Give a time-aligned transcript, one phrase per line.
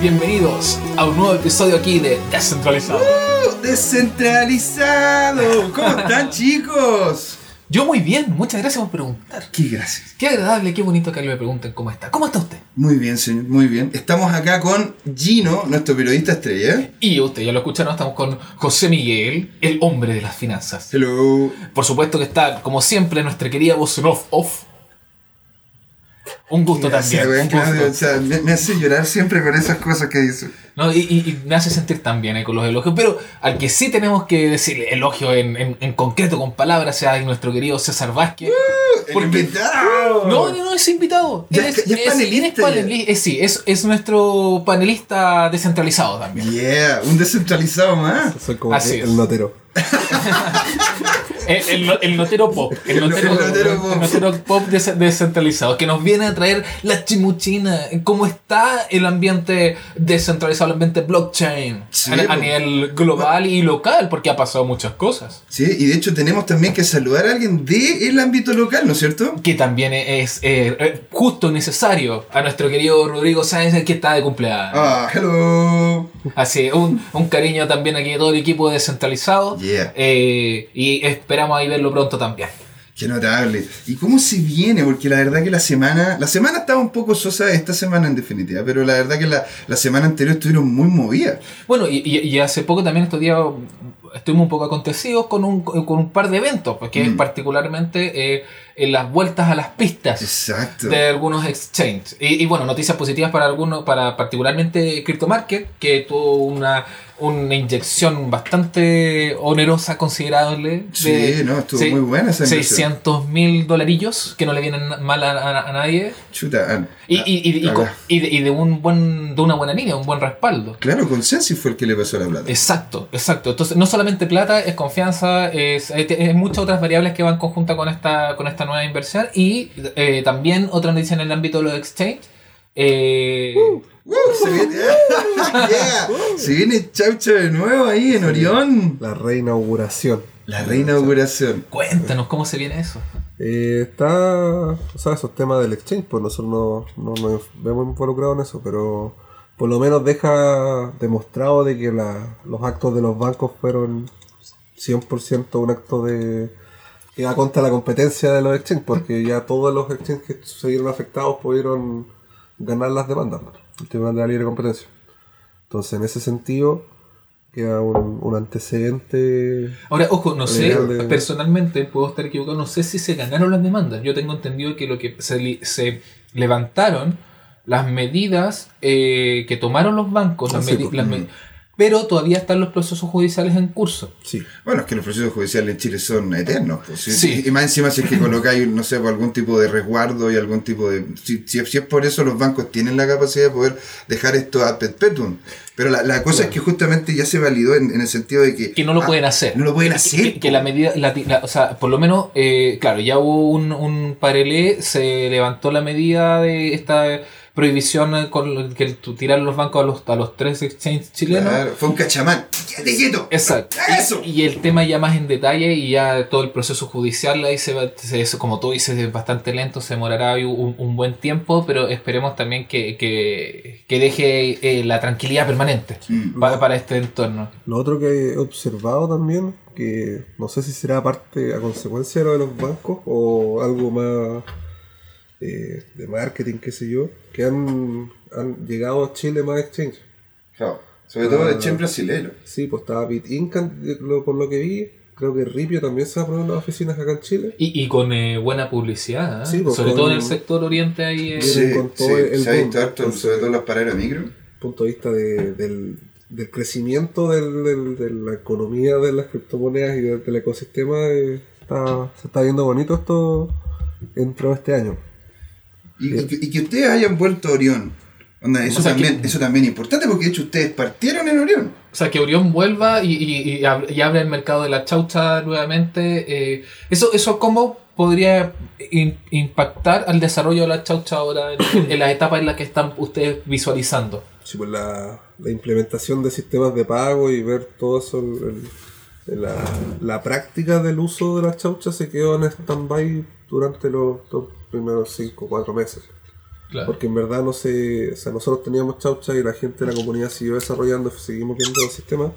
[0.00, 3.00] Bienvenidos a un nuevo episodio aquí de Descentralizado.
[3.00, 3.60] ¡Uh!
[3.60, 5.70] ¡Descentralizado!
[5.74, 7.36] ¿Cómo están, chicos?
[7.68, 9.50] Yo muy bien, muchas gracias por preguntar.
[9.52, 10.14] Qué gracias.
[10.16, 12.10] Qué agradable, qué bonito que me pregunten cómo está.
[12.10, 12.56] ¿Cómo está usted?
[12.76, 13.90] Muy bien, señor, muy bien.
[13.92, 16.92] Estamos acá con Gino, nuestro periodista estrella.
[16.98, 20.94] Y usted ya lo escucharon, estamos con José Miguel, el hombre de las finanzas.
[20.94, 21.52] Hello.
[21.74, 24.62] Por supuesto que está, como siempre, nuestra querida voz en off, off.
[26.50, 27.28] Un gusto también.
[27.28, 27.86] weón, un Claudio.
[27.86, 27.90] gusto.
[27.90, 30.48] O sea, me, me hace llorar siempre con esas cosas que dice.
[30.76, 32.94] No, y, y- y me hace sentir tan bien eh, con los elogios.
[32.96, 37.20] Pero al que sí tenemos que decirle elogio en, en- en concreto, con palabras, sea
[37.20, 38.50] nuestro querido César Vázquez.
[39.06, 40.26] El Porque- invitado.
[40.26, 41.46] No, no, no es invitado.
[41.50, 46.50] Ya es- ya es panelista es eh, sí, es, es nuestro panelista descentralizado también.
[46.50, 48.34] Yeah, un descentralizado más.
[48.44, 49.04] Soy como Así es.
[49.04, 49.59] el notero.
[51.46, 52.72] El, el el notero pop.
[52.86, 53.96] El El notero, notero pop.
[53.96, 55.76] notero pop des- descentralizado.
[55.76, 57.76] Que nos viene a traer la chimuchina.
[58.04, 61.84] Cómo está el ambiente descentralizado, el ambiente blockchain.
[61.90, 65.42] Sí, a, a nivel global y local, porque ha pasado muchas cosas.
[65.48, 68.98] Sí, y de hecho tenemos también que saludar a alguien del ámbito local, ¿no es
[69.00, 69.34] cierto?
[69.42, 74.12] Que también es eh, eh, justo y necesario a nuestro querido Rodrigo Sáenz, que está
[74.14, 74.72] de cumpleaños.
[74.74, 76.08] Ah, hello.
[76.34, 79.56] Así, un, un cariño también aquí de todo el equipo descentralizado.
[79.58, 79.92] Yeah.
[79.96, 82.48] Eh, y esperamos ahí verlo pronto también.
[83.00, 83.64] Qué notable.
[83.86, 84.84] ¿Y cómo se viene?
[84.84, 88.14] Porque la verdad que la semana, la semana estaba un poco sosa esta semana en
[88.14, 91.38] definitiva, pero la verdad que la, la semana anterior estuvieron muy movidas.
[91.66, 93.38] Bueno, y, y- y hace poco también estos días
[94.14, 97.16] estuvimos un poco acontecidos con un, con un par de eventos, porque Mm.
[97.16, 98.44] particularmente eh,
[98.76, 100.20] en las vueltas a las pistas.
[100.20, 100.88] Exacto.
[100.88, 102.16] de algunos exchanges.
[102.20, 106.84] Y, y bueno, noticias positivas para algunos, para particularmente CryptoMarket, que tuvo una,
[107.20, 110.86] una inyección bastante onerosa, considerable.
[110.92, 112.90] Sí, no, estuvo muy buena esa inversión.
[112.92, 116.12] 600 mil dolarillos, que no le vienen mal a, a- a nadie.
[116.32, 116.66] Chuta.
[116.68, 119.72] ah, Y, ah, y, y, y, con- de, y de un buen, de una buena
[119.74, 120.76] línea, un buen respaldo.
[120.80, 122.48] Claro, Consensus fue el que le pasó la plata.
[122.50, 123.50] Exacto, exacto.
[123.50, 125.92] Entonces, no solamente plata, es confianza, es,
[126.34, 129.26] muchas otras variables que van conjunta con esta, con esta nueva inversión.
[129.34, 132.28] Y eh, también otra noticia en el ámbito de los exchanges.
[132.74, 133.82] Eh, ¡Uh!
[134.42, 134.74] se viene,
[135.52, 136.08] Yeah.
[136.36, 138.96] se viene Chaucha de nuevo ahí en Orión.
[139.00, 140.22] La reinauguración.
[140.46, 141.64] La reinauguración.
[141.70, 143.00] Cuéntanos cómo se viene eso.
[143.38, 148.36] Eh, está, o sea, esos temas del exchange, pues nosotros no, no nos vemos involucrados
[148.36, 149.14] en eso, pero
[149.56, 154.10] por lo menos deja demostrado de que la- los actos de los bancos fueron
[154.76, 156.50] 100% un acto de
[157.14, 160.68] que va contra la competencia de los exchanges, porque ya todos los exchanges que se
[160.68, 162.06] vieron afectados pudieron
[162.60, 163.40] ganar las demandas,
[163.80, 164.86] el Tribunal de la Libre Competencia.
[165.64, 166.84] Entonces, en ese sentido,
[167.52, 172.82] queda un, un antecedente Ahora, ojo, no sé, de- personalmente puedo estar equivocado, no sé
[172.82, 174.02] si se ganaron las demandas.
[174.02, 176.02] Yo tengo entendido que lo que se, se
[176.34, 177.18] levantaron
[177.66, 180.92] las medidas eh, que tomaron los bancos, las Ah, sí, pues.
[180.94, 181.26] las me-
[181.80, 184.12] pero todavía están los procesos judiciales en curso.
[184.22, 184.42] Sí.
[184.66, 186.80] Bueno, es que los procesos judiciales en Chile son eternos.
[186.86, 187.42] pues, sí, Sí.
[187.46, 190.60] Y más encima si es que colocáis, no sé, algún tipo de resguardo y algún
[190.60, 191.06] tipo de...
[191.24, 194.62] Si, si- si es por eso los bancos tienen la capacidad de poder dejar esto
[194.62, 195.38] a perpetuum.
[195.74, 198.54] Pero la, la cosa es que justamente ya se validó en, en el sentido de
[198.54, 198.72] que...
[198.72, 199.56] que no lo ah, pueden hacer.
[199.56, 200.20] No lo pueden Que- hacer.
[200.34, 203.52] Que, que la medida, la- la- o sea, por lo menos, eh, claro, ya hubo
[203.52, 207.22] un, un parelé, se levantó la medida de esta
[207.54, 211.48] prohibición eh, con que tu- tirar los bancos a los, a los tres exchanges chilenos.
[211.50, 212.46] Claro, fue un cachamán.
[212.68, 213.28] ¡Quédate quieto!
[213.30, 213.76] Exacto.
[213.98, 214.20] ¡Eso!
[214.24, 217.58] Y, y el tema ya más en detalle y ya todo el proceso judicial ahí
[217.58, 221.14] se va, se- eso, como tú dices, es bastante lento, se demorará un, un buen
[221.14, 226.38] tiempo, pero esperemos también que, que, que deje eh, la tranquilidad permanente Mm.
[226.40, 227.50] pa- para este entorno.
[227.66, 232.24] Lo otro que he observado también, que no sé si será parte a consecuencia de
[232.26, 234.42] lo de los bancos o algo más
[235.40, 240.00] eh, de marketing, qué sé yo, que han, han llegado a Chile más exchanges.
[240.56, 241.50] Claro, Sobre todo Ah.
[241.50, 242.30] el chen brasileño.
[242.44, 243.56] Sí, pues estaba BitInc,
[244.00, 246.98] lo- por lo que vi, creo que Ripio también se va a poner unas oficinas
[246.98, 247.54] acá en Chile.
[247.58, 249.46] Y, y con eh, buena publicidad, ¿eh?
[249.46, 251.32] Sí, pues, sobre con- todo en el sector oriente ahí.
[251.32, 251.72] eh, Sí.
[251.74, 252.64] con todo el se ha boom.
[252.64, 254.22] visto harto, sobre todo en los paraderos micro.
[254.60, 255.98] punto de vista de- del,
[256.28, 261.40] del crecimiento del- del- de la economía de las criptomonedas y del, del ecosistema, eh,
[261.62, 263.48] está, se está viendo bonito esto
[264.14, 264.96] dentro de este año.
[266.00, 267.92] Y, y que, y que ustedes hayan vuelto a Orión.
[268.42, 271.28] Onda, eso, O sea, también, que- eso también es importante porque de hecho ustedes partieron
[271.28, 271.72] en Orión.
[271.92, 274.84] O sea, que Orión vuelva y, y, y ab- y abre el mercado de la
[274.86, 276.24] chaucha nuevamente.
[276.54, 278.54] eh, eso, eso ¿cómo podría
[278.90, 281.58] in- impactar al desarrollo de la chaucha ahora en,
[281.92, 284.24] en las etapas en las que están ustedes visualizando?
[284.42, 288.62] Sí, pues la, la implementación de sistemas de pago y ver todo eso, el-
[289.34, 289.54] el- la,
[290.00, 295.10] la práctica del uso de las chauchas se quedó en stand-by durante los, los primeros
[295.14, 296.02] 5 o 4 meses.
[296.70, 296.86] Claro.
[296.86, 299.96] Porque en verdad no sé, o sea, nosotros teníamos chaucha y la gente de la
[299.96, 302.32] comunidad siguió desarrollando, seguimos viendo el sistema,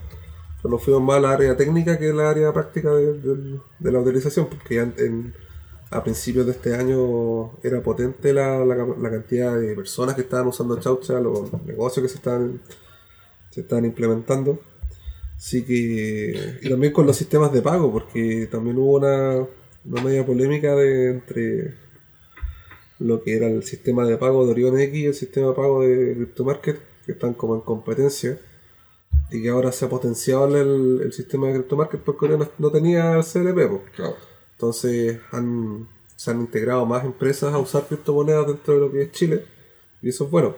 [0.62, 4.00] pero nos fuimos más al área técnica que al área práctica de, de- de la
[4.00, 5.33] utilización, porque ya en- en-
[5.91, 10.47] a principios de este año era potente la, la, la cantidad de personas que estaban
[10.47, 12.59] usando chaucha, los negocios que se estaban,
[13.51, 14.59] se estaban implementando.
[15.38, 16.57] Así que.
[16.63, 19.45] Y también con los sistemas de pago, porque también hubo una,
[19.85, 21.75] una media polémica de, entre
[23.04, 25.82] lo que era el sistema de pago de Orion X y el sistema de pago
[25.84, 28.40] de CryptoMarket, que están como en competencia.
[29.32, 33.14] Y que ahora se ha potenciado el, el sistema de CryptoMarket porque Orion no, tenía
[33.18, 33.92] el CLP.
[33.96, 34.16] Claro.
[34.54, 39.12] Entonces han, se han integrado más empresas a usar criptomonedas dentro de lo que es
[39.12, 39.44] Chile.
[40.02, 40.56] Y eso es bueno.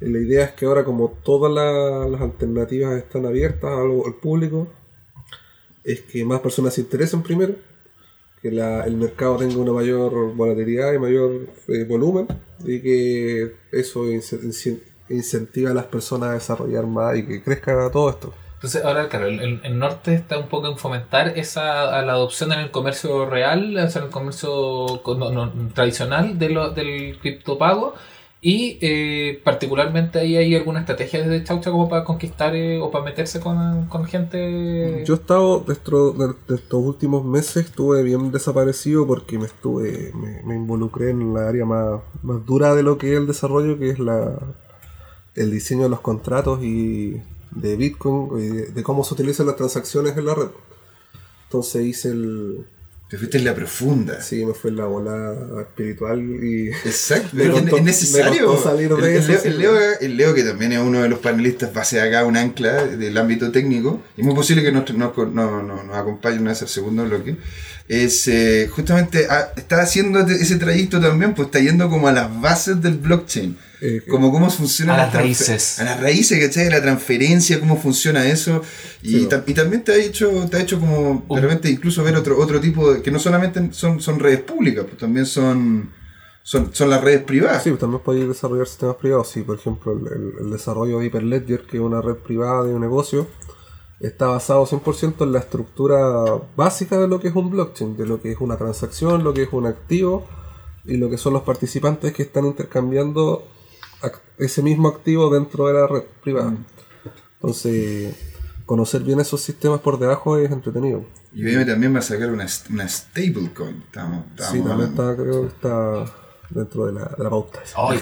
[0.00, 4.14] Y la idea es que ahora como todas la- las alternativas están abiertas al, al
[4.14, 4.68] público,
[5.84, 7.54] es que más personas se interesen primero,
[8.42, 12.26] que la- el mercado tenga una mayor volatilidad y mayor eh, volumen,
[12.64, 17.90] y que eso ince- ince- incentiva a las personas a desarrollar más y que crezca
[17.90, 18.34] todo esto.
[18.54, 22.58] Entonces, ahora, claro, el, el- norte está un poco en fomentar esa la adopción en
[22.58, 27.94] el comercio real, o sea, en el comercio no- no- tradicional de lo, del criptopago.
[28.40, 33.04] Y eh, particularmente ahí hay alguna estrategia desde Chaucha como para conquistar eh, o para
[33.04, 35.02] meterse con, con gente.
[35.04, 40.12] Yo he estado, dentro de, estos últimos meses, estuve bien desaparecido porque me estuve
[40.44, 43.90] me, involucré en la área más, más dura de lo que es el desarrollo, que
[43.90, 44.38] es la
[45.34, 47.20] el diseño de los contratos y
[47.50, 50.48] de Bitcoin y de, de cómo se utilizan las transacciones en la red.
[51.44, 52.66] Entonces hice el...
[53.08, 54.20] Te fuiste en la profunda.
[54.20, 56.68] Sí, me fue la bola espiritual y...
[56.68, 58.40] Exacto, Me es, costó- es necesario.
[58.42, 61.08] me costó salir de el, eso, el Leo- el Leo, que también es uno de
[61.08, 64.62] los panelistas, va a ser acá un ancla del ámbito técnico, y es muy posible
[64.62, 67.36] que nos, nos, no- no- nos acompañe una vez al segundo bloque.
[67.88, 72.12] Es eh, justamente, ah, está haciendo ese- ese trayecto también, pues está yendo como a
[72.12, 73.56] las bases del blockchain.
[73.80, 75.78] Eh, como cómo funciona A la las raíces.
[75.78, 76.68] A las raíces, ¿cachai?
[76.68, 78.62] La transferencia, cómo funciona eso.
[79.02, 79.26] Y, Sí.
[79.28, 82.38] tam- y también te ha hecho, te ha hecho como de repente incluso ver otro,
[82.38, 85.90] otro tipo de, que no solamente son, son redes públicas, pues también son,
[86.42, 87.62] son, son las redes privadas.
[87.62, 89.28] Sí, pues también podéis desarrollar sistemas privados.
[89.30, 92.74] Sí, por ejemplo, el, el- el desarrollo de Hyperledger, que es una red privada de
[92.74, 93.28] un negocio,
[94.00, 96.24] está basado 100% en la estructura
[96.56, 99.42] básica de lo que es un blockchain, de lo que es una transacción, lo que
[99.42, 100.26] es un activo
[100.84, 103.46] y lo que son los participantes que están intercambiando
[104.38, 106.54] ese mismo activo dentro de la red privada.
[107.34, 108.14] Entonces,
[108.66, 111.04] conocer bien esos sistemas por debajo es entretenido.
[111.32, 113.82] Y IBM también va a sacar una, una stablecoin.
[113.86, 116.04] Estamos, estamos Sí, también está, creo que está
[116.50, 117.60] dentro de la, de la pauta.
[117.76, 117.92] Oh,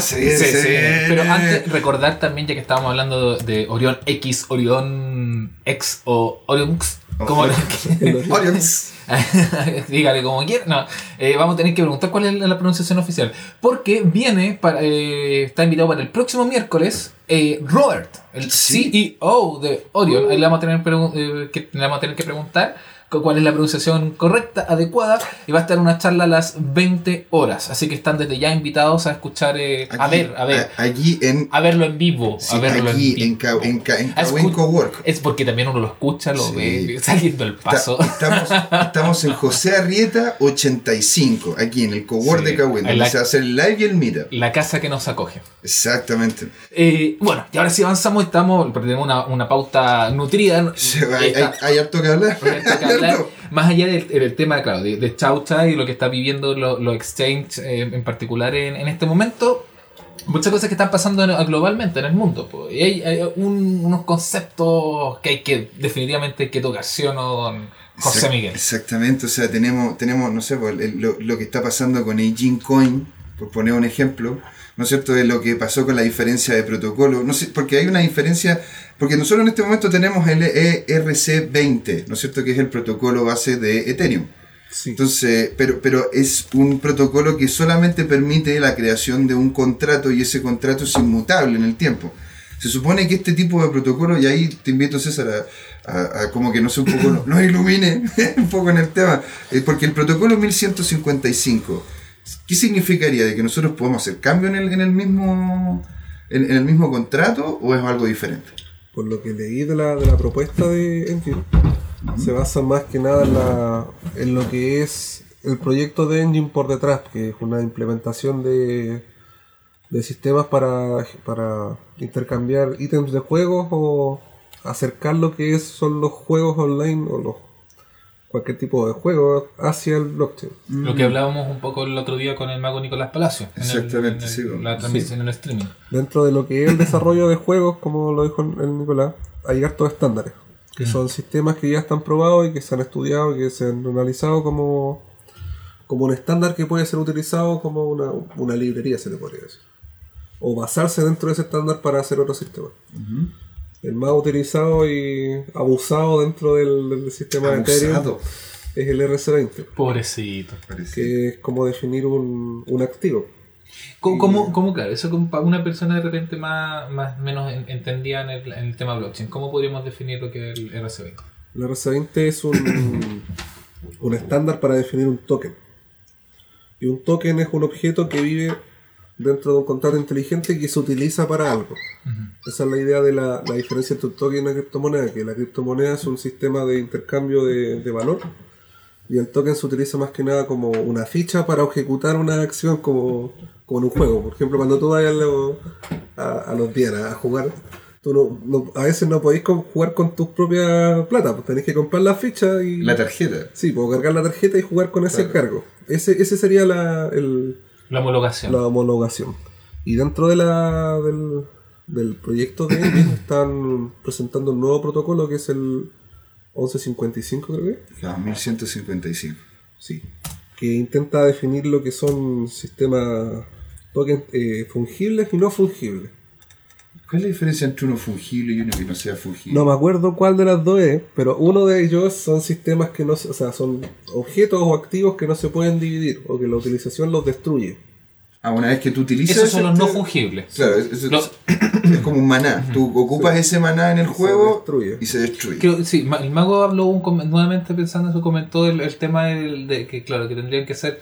[0.00, 0.68] sí, Sí, sí, sí.
[1.08, 6.74] Pero antes, recordar también, ya que estábamos hablando de Orión X, Orión X o Orion
[6.74, 8.92] X, como Orions.
[9.88, 10.64] dígale como quiera.
[10.66, 10.86] No,
[11.18, 13.32] eh, vamos a tener que preguntar cuál es la, pronunciación oficial.
[13.60, 19.16] Porque viene, para, eh, está invitado para el próximo miércoles eh, Robert, el Sí.
[19.20, 20.30] CEO de Orion.
[20.30, 20.82] Ahí le vamos, a tener
[21.50, 22.76] que, le vamos a tener que preguntar
[23.22, 25.18] cuál es la pronunciación correcta, adecuada.
[25.46, 27.70] Y va a estar una charla a las 20 horas.
[27.70, 30.70] Así que están desde ya invitados a escuchar, eh, a ver, a ver.
[30.76, 32.36] a- Allí en, A verlo en vivo.
[32.40, 33.24] sí, a verlo aquí en vivo.
[33.26, 35.02] en, Ca- en, Ca- en A Cahuén escu- Cowork.
[35.04, 36.54] Es porque también uno lo escucha, lo Sí.
[36.56, 37.98] ve saliendo el paso.
[38.00, 43.06] Está- estamos, estamos en José Arrieta 85, aquí en el Cowork Sí, de Cahuén, donde
[43.10, 44.26] se hacer el live y el meetup.
[44.32, 45.40] La casa que nos acoge.
[45.62, 46.48] Exactamente.
[46.70, 50.72] Eh, bueno, y ahora sí avanzamos, estamos, tenemos una, una pauta nutrida.
[51.18, 52.38] Hay, hay- hay harto que hablar.
[52.42, 53.03] hay que hablar,
[53.50, 56.80] más allá del, del tema, claro, de, de Chaucha y lo que está viviendo los
[56.80, 59.66] los exchange eh, en particular en, en este momento,
[60.26, 62.48] muchas cosas que están pasando en- globalmente en el mundo.
[62.48, 62.70] po.
[62.70, 67.12] Y hay, hay un- unos conceptos que hay que definitivamente hay que tocar, ¿sí o
[67.12, 67.68] no, don
[67.98, 68.54] José Exact- Miguel?
[68.54, 72.18] Exactamente, o sea, tenemos, tenemos no sé, pues, el- lo, lo que está pasando con
[72.18, 73.06] Aging Coin,
[73.38, 74.38] por poner un ejemplo,
[74.76, 77.78] ¿no es cierto?, de lo que pasó con la diferencia de protocolo, no sé, porque
[77.78, 78.60] hay una diferencia,
[78.98, 82.68] porque nosotros en este momento tenemos el E ERC20, ¿no es cierto?, que es el
[82.68, 84.26] protocolo base de Ethereum.
[84.70, 84.90] Sí.
[84.90, 90.22] Entonces, pero, pero es un protocolo que solamente permite la creación de un contrato y
[90.22, 92.12] ese contrato es inmutable en el tiempo.
[92.58, 95.28] Se supone que este tipo de protocolo, y ahí te invito César
[95.86, 98.02] a, a- a como que no sé un poco, nos ilumine
[98.36, 101.86] un poco en el tema, eh, porque el protocolo 1155,
[102.46, 103.24] ¿qué significaría?
[103.24, 105.82] ¿De que nosotros podemos hacer cambio en el, en el mismo
[106.30, 108.48] en, el mismo contrato o es algo diferente?
[108.94, 111.42] por lo que leí de la, de la propuesta de Engine,
[112.16, 116.48] se basa más que nada en, la- en lo que es el proyecto de Engine
[116.54, 119.04] por detrás, que es una implementación de,
[119.90, 124.20] de sistemas para, para intercambiar ítems de juegos o
[124.62, 127.34] acercar lo que son los juegos online o los
[128.34, 130.50] cualquier tipo de juego hacia el blockchain.
[130.68, 133.46] Lo que hablábamos un poco el otro día con el mago Nicolás Palacio.
[133.54, 134.62] en el- Exactamente, en el- sí, bueno.
[134.62, 135.66] La transmisión en el streaming.
[135.92, 139.14] Dentro de lo que es el desarrollo de juegos, como lo dijo el Nicolás,
[139.46, 140.32] hay hartos estándares,
[140.76, 143.68] que son sistemas que ya están probados y que se han estudiado y que se
[143.68, 145.00] han analizado como,
[145.86, 149.60] como un estándar que puede ser utilizado como una, una librería, se le podría decir.
[150.40, 152.66] O basarse dentro de ese estándar para hacer otro sistema.
[153.84, 158.20] El más utilizado y abusado dentro del, del sistema de Ethereum Abusado,
[158.74, 160.54] es el RC20, Pobrecito.
[160.94, 163.26] que es como definir un, un activo.
[164.00, 168.22] ¿Cómo, cómo, cómo, claro, eso para una persona de repente más, más menos en- entendida
[168.22, 171.14] en el, en el tema blockchain, ¿cómo podríamos definir lo que es el RC20?
[171.56, 173.22] El RC20 es un,
[174.00, 175.54] un estándar para definir un token.
[176.80, 178.54] Y un token es un objeto que vive
[179.16, 181.74] dentro de un contrato inteligente que se utiliza para algo.
[182.46, 185.24] Esa es la idea de la, la diferencia entre un token y una criptomoneda, que
[185.24, 188.18] la criptomoneda es un sistema de intercambio de, de valor
[189.08, 192.78] y el token se utiliza más que nada como una ficha para ejecutar una acción
[192.78, 193.32] como,
[193.66, 194.22] como en un juego.
[194.22, 195.14] Por ejemplo, cuando tú vayas
[196.16, 197.50] a, a, a los días a jugar,
[198.02, 201.66] tú no, no- a veces no podéis con- jugar con tu propia plata, pues tenéis
[201.66, 202.78] que comprar la ficha y...
[202.82, 203.48] La tarjeta.
[203.52, 205.32] Sí, puedo cargar la tarjeta y jugar con ese Claro.
[205.32, 205.64] cargo.
[205.86, 207.58] Ese, ese sería la, el,
[207.90, 208.52] La homologación.
[208.52, 209.34] la homologación.
[209.84, 211.44] Y dentro de la, del,
[211.86, 215.90] del proyecto de ellos están presentando un nuevo protocolo que es el
[216.54, 218.06] 1155, creo que.
[218.06, 219.38] Ah, 1155.
[219.78, 220.02] Sí.
[220.56, 223.44] Que intenta definir lo que son sistemas
[223.92, 226.10] tokens eh, fungibles y no fungibles.
[227.08, 229.58] ¿Cuál es la diferencia entre uno fungible y uno que no sea fungible?
[229.58, 233.04] No me acuerdo cuál de las dos es, pero uno de ellos son sistemas que
[233.04, 233.82] no se- o sea, son
[234.14, 237.76] objetos o activos que no se pueden dividir o que la utilización los destruye.
[238.42, 239.36] Ah, una vez que tú utilizas.
[239.38, 240.52] Esos son los no fungibles.
[240.54, 242.68] Claro, es, es- Los- es como un maná.
[242.74, 244.62] Tú ocupas ese maná en el juego
[245.00, 245.58] y se destruye.
[245.58, 249.66] Creo- sí, el mago habló un nuevamente pensando en eso, comentó el, el tema del-
[249.66, 251.00] de que, claro, que tendrían que ser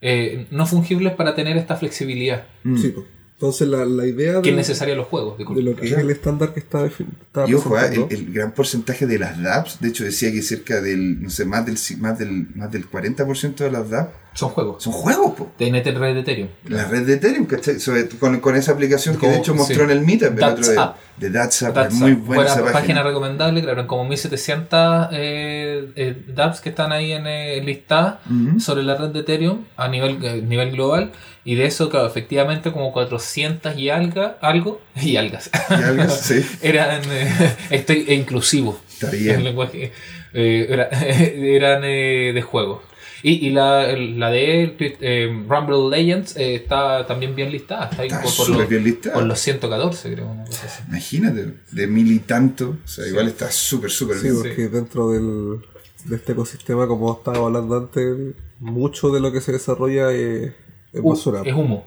[0.00, 2.44] eh, no fungibles para tener esta flexibilidad
[2.76, 3.06] Sí, pues.
[3.36, 5.36] Entonces la, la idea que es de, necesaria los juegos.
[5.36, 5.62] de disculpe.
[5.62, 8.52] lo que es el estándar que está, defin- está Y ojo, ah, el, el gran
[8.52, 12.18] porcentaje de las DApps, de hecho decía que cerca del, no sé, más del, más
[12.18, 14.82] del, más del 40% de las DApps Son juegos.
[14.84, 15.52] son juegos, po.
[15.58, 16.48] De NT Red de Ethereum.
[16.68, 17.80] La red de Ethereum, ¿cachai?
[17.80, 19.82] Sobre- con, con esa aplicación que de hecho mostró sí.
[19.82, 20.82] en el Meetup el That's otro.
[20.84, 20.94] Up.
[21.16, 22.72] De That's Up, That's es muy buena esa página.
[22.72, 23.02] página.
[23.02, 28.60] recomendable, claro, eran como 1700 eh, eh, dApps que están ahí en eh, listadas Ujú.
[28.60, 31.10] sobre la red de Ethereum a nivel, eh, nivel global.
[31.46, 36.44] Y de eso, claro, efectivamente como 400 y alga, algo, y algas, Y algo, sí.
[36.62, 38.80] eran eh, estoy e inclusivo.
[38.92, 39.36] Está bien.
[39.36, 39.92] El lenguaje,
[40.32, 42.82] eh, era- eran eh, de juego.
[43.22, 47.86] Y, y la, la de eh, Rumble Legends eh, está también bien listada.
[47.90, 49.14] Está ahí Está por, por súper los, bien listada.
[49.14, 50.26] por los 114, creo.
[50.30, 50.82] Una cosa así.
[50.88, 52.76] Imagínate, de mil y tanto.
[52.84, 54.36] O sea, igual está súper, súper Sí, bien.
[54.42, 55.58] porque dentro del,
[56.04, 60.52] de este ecosistema, como estaba hablando antes, mucho de lo que se desarrolla es,
[60.94, 61.42] es basura.
[61.44, 61.84] es humo.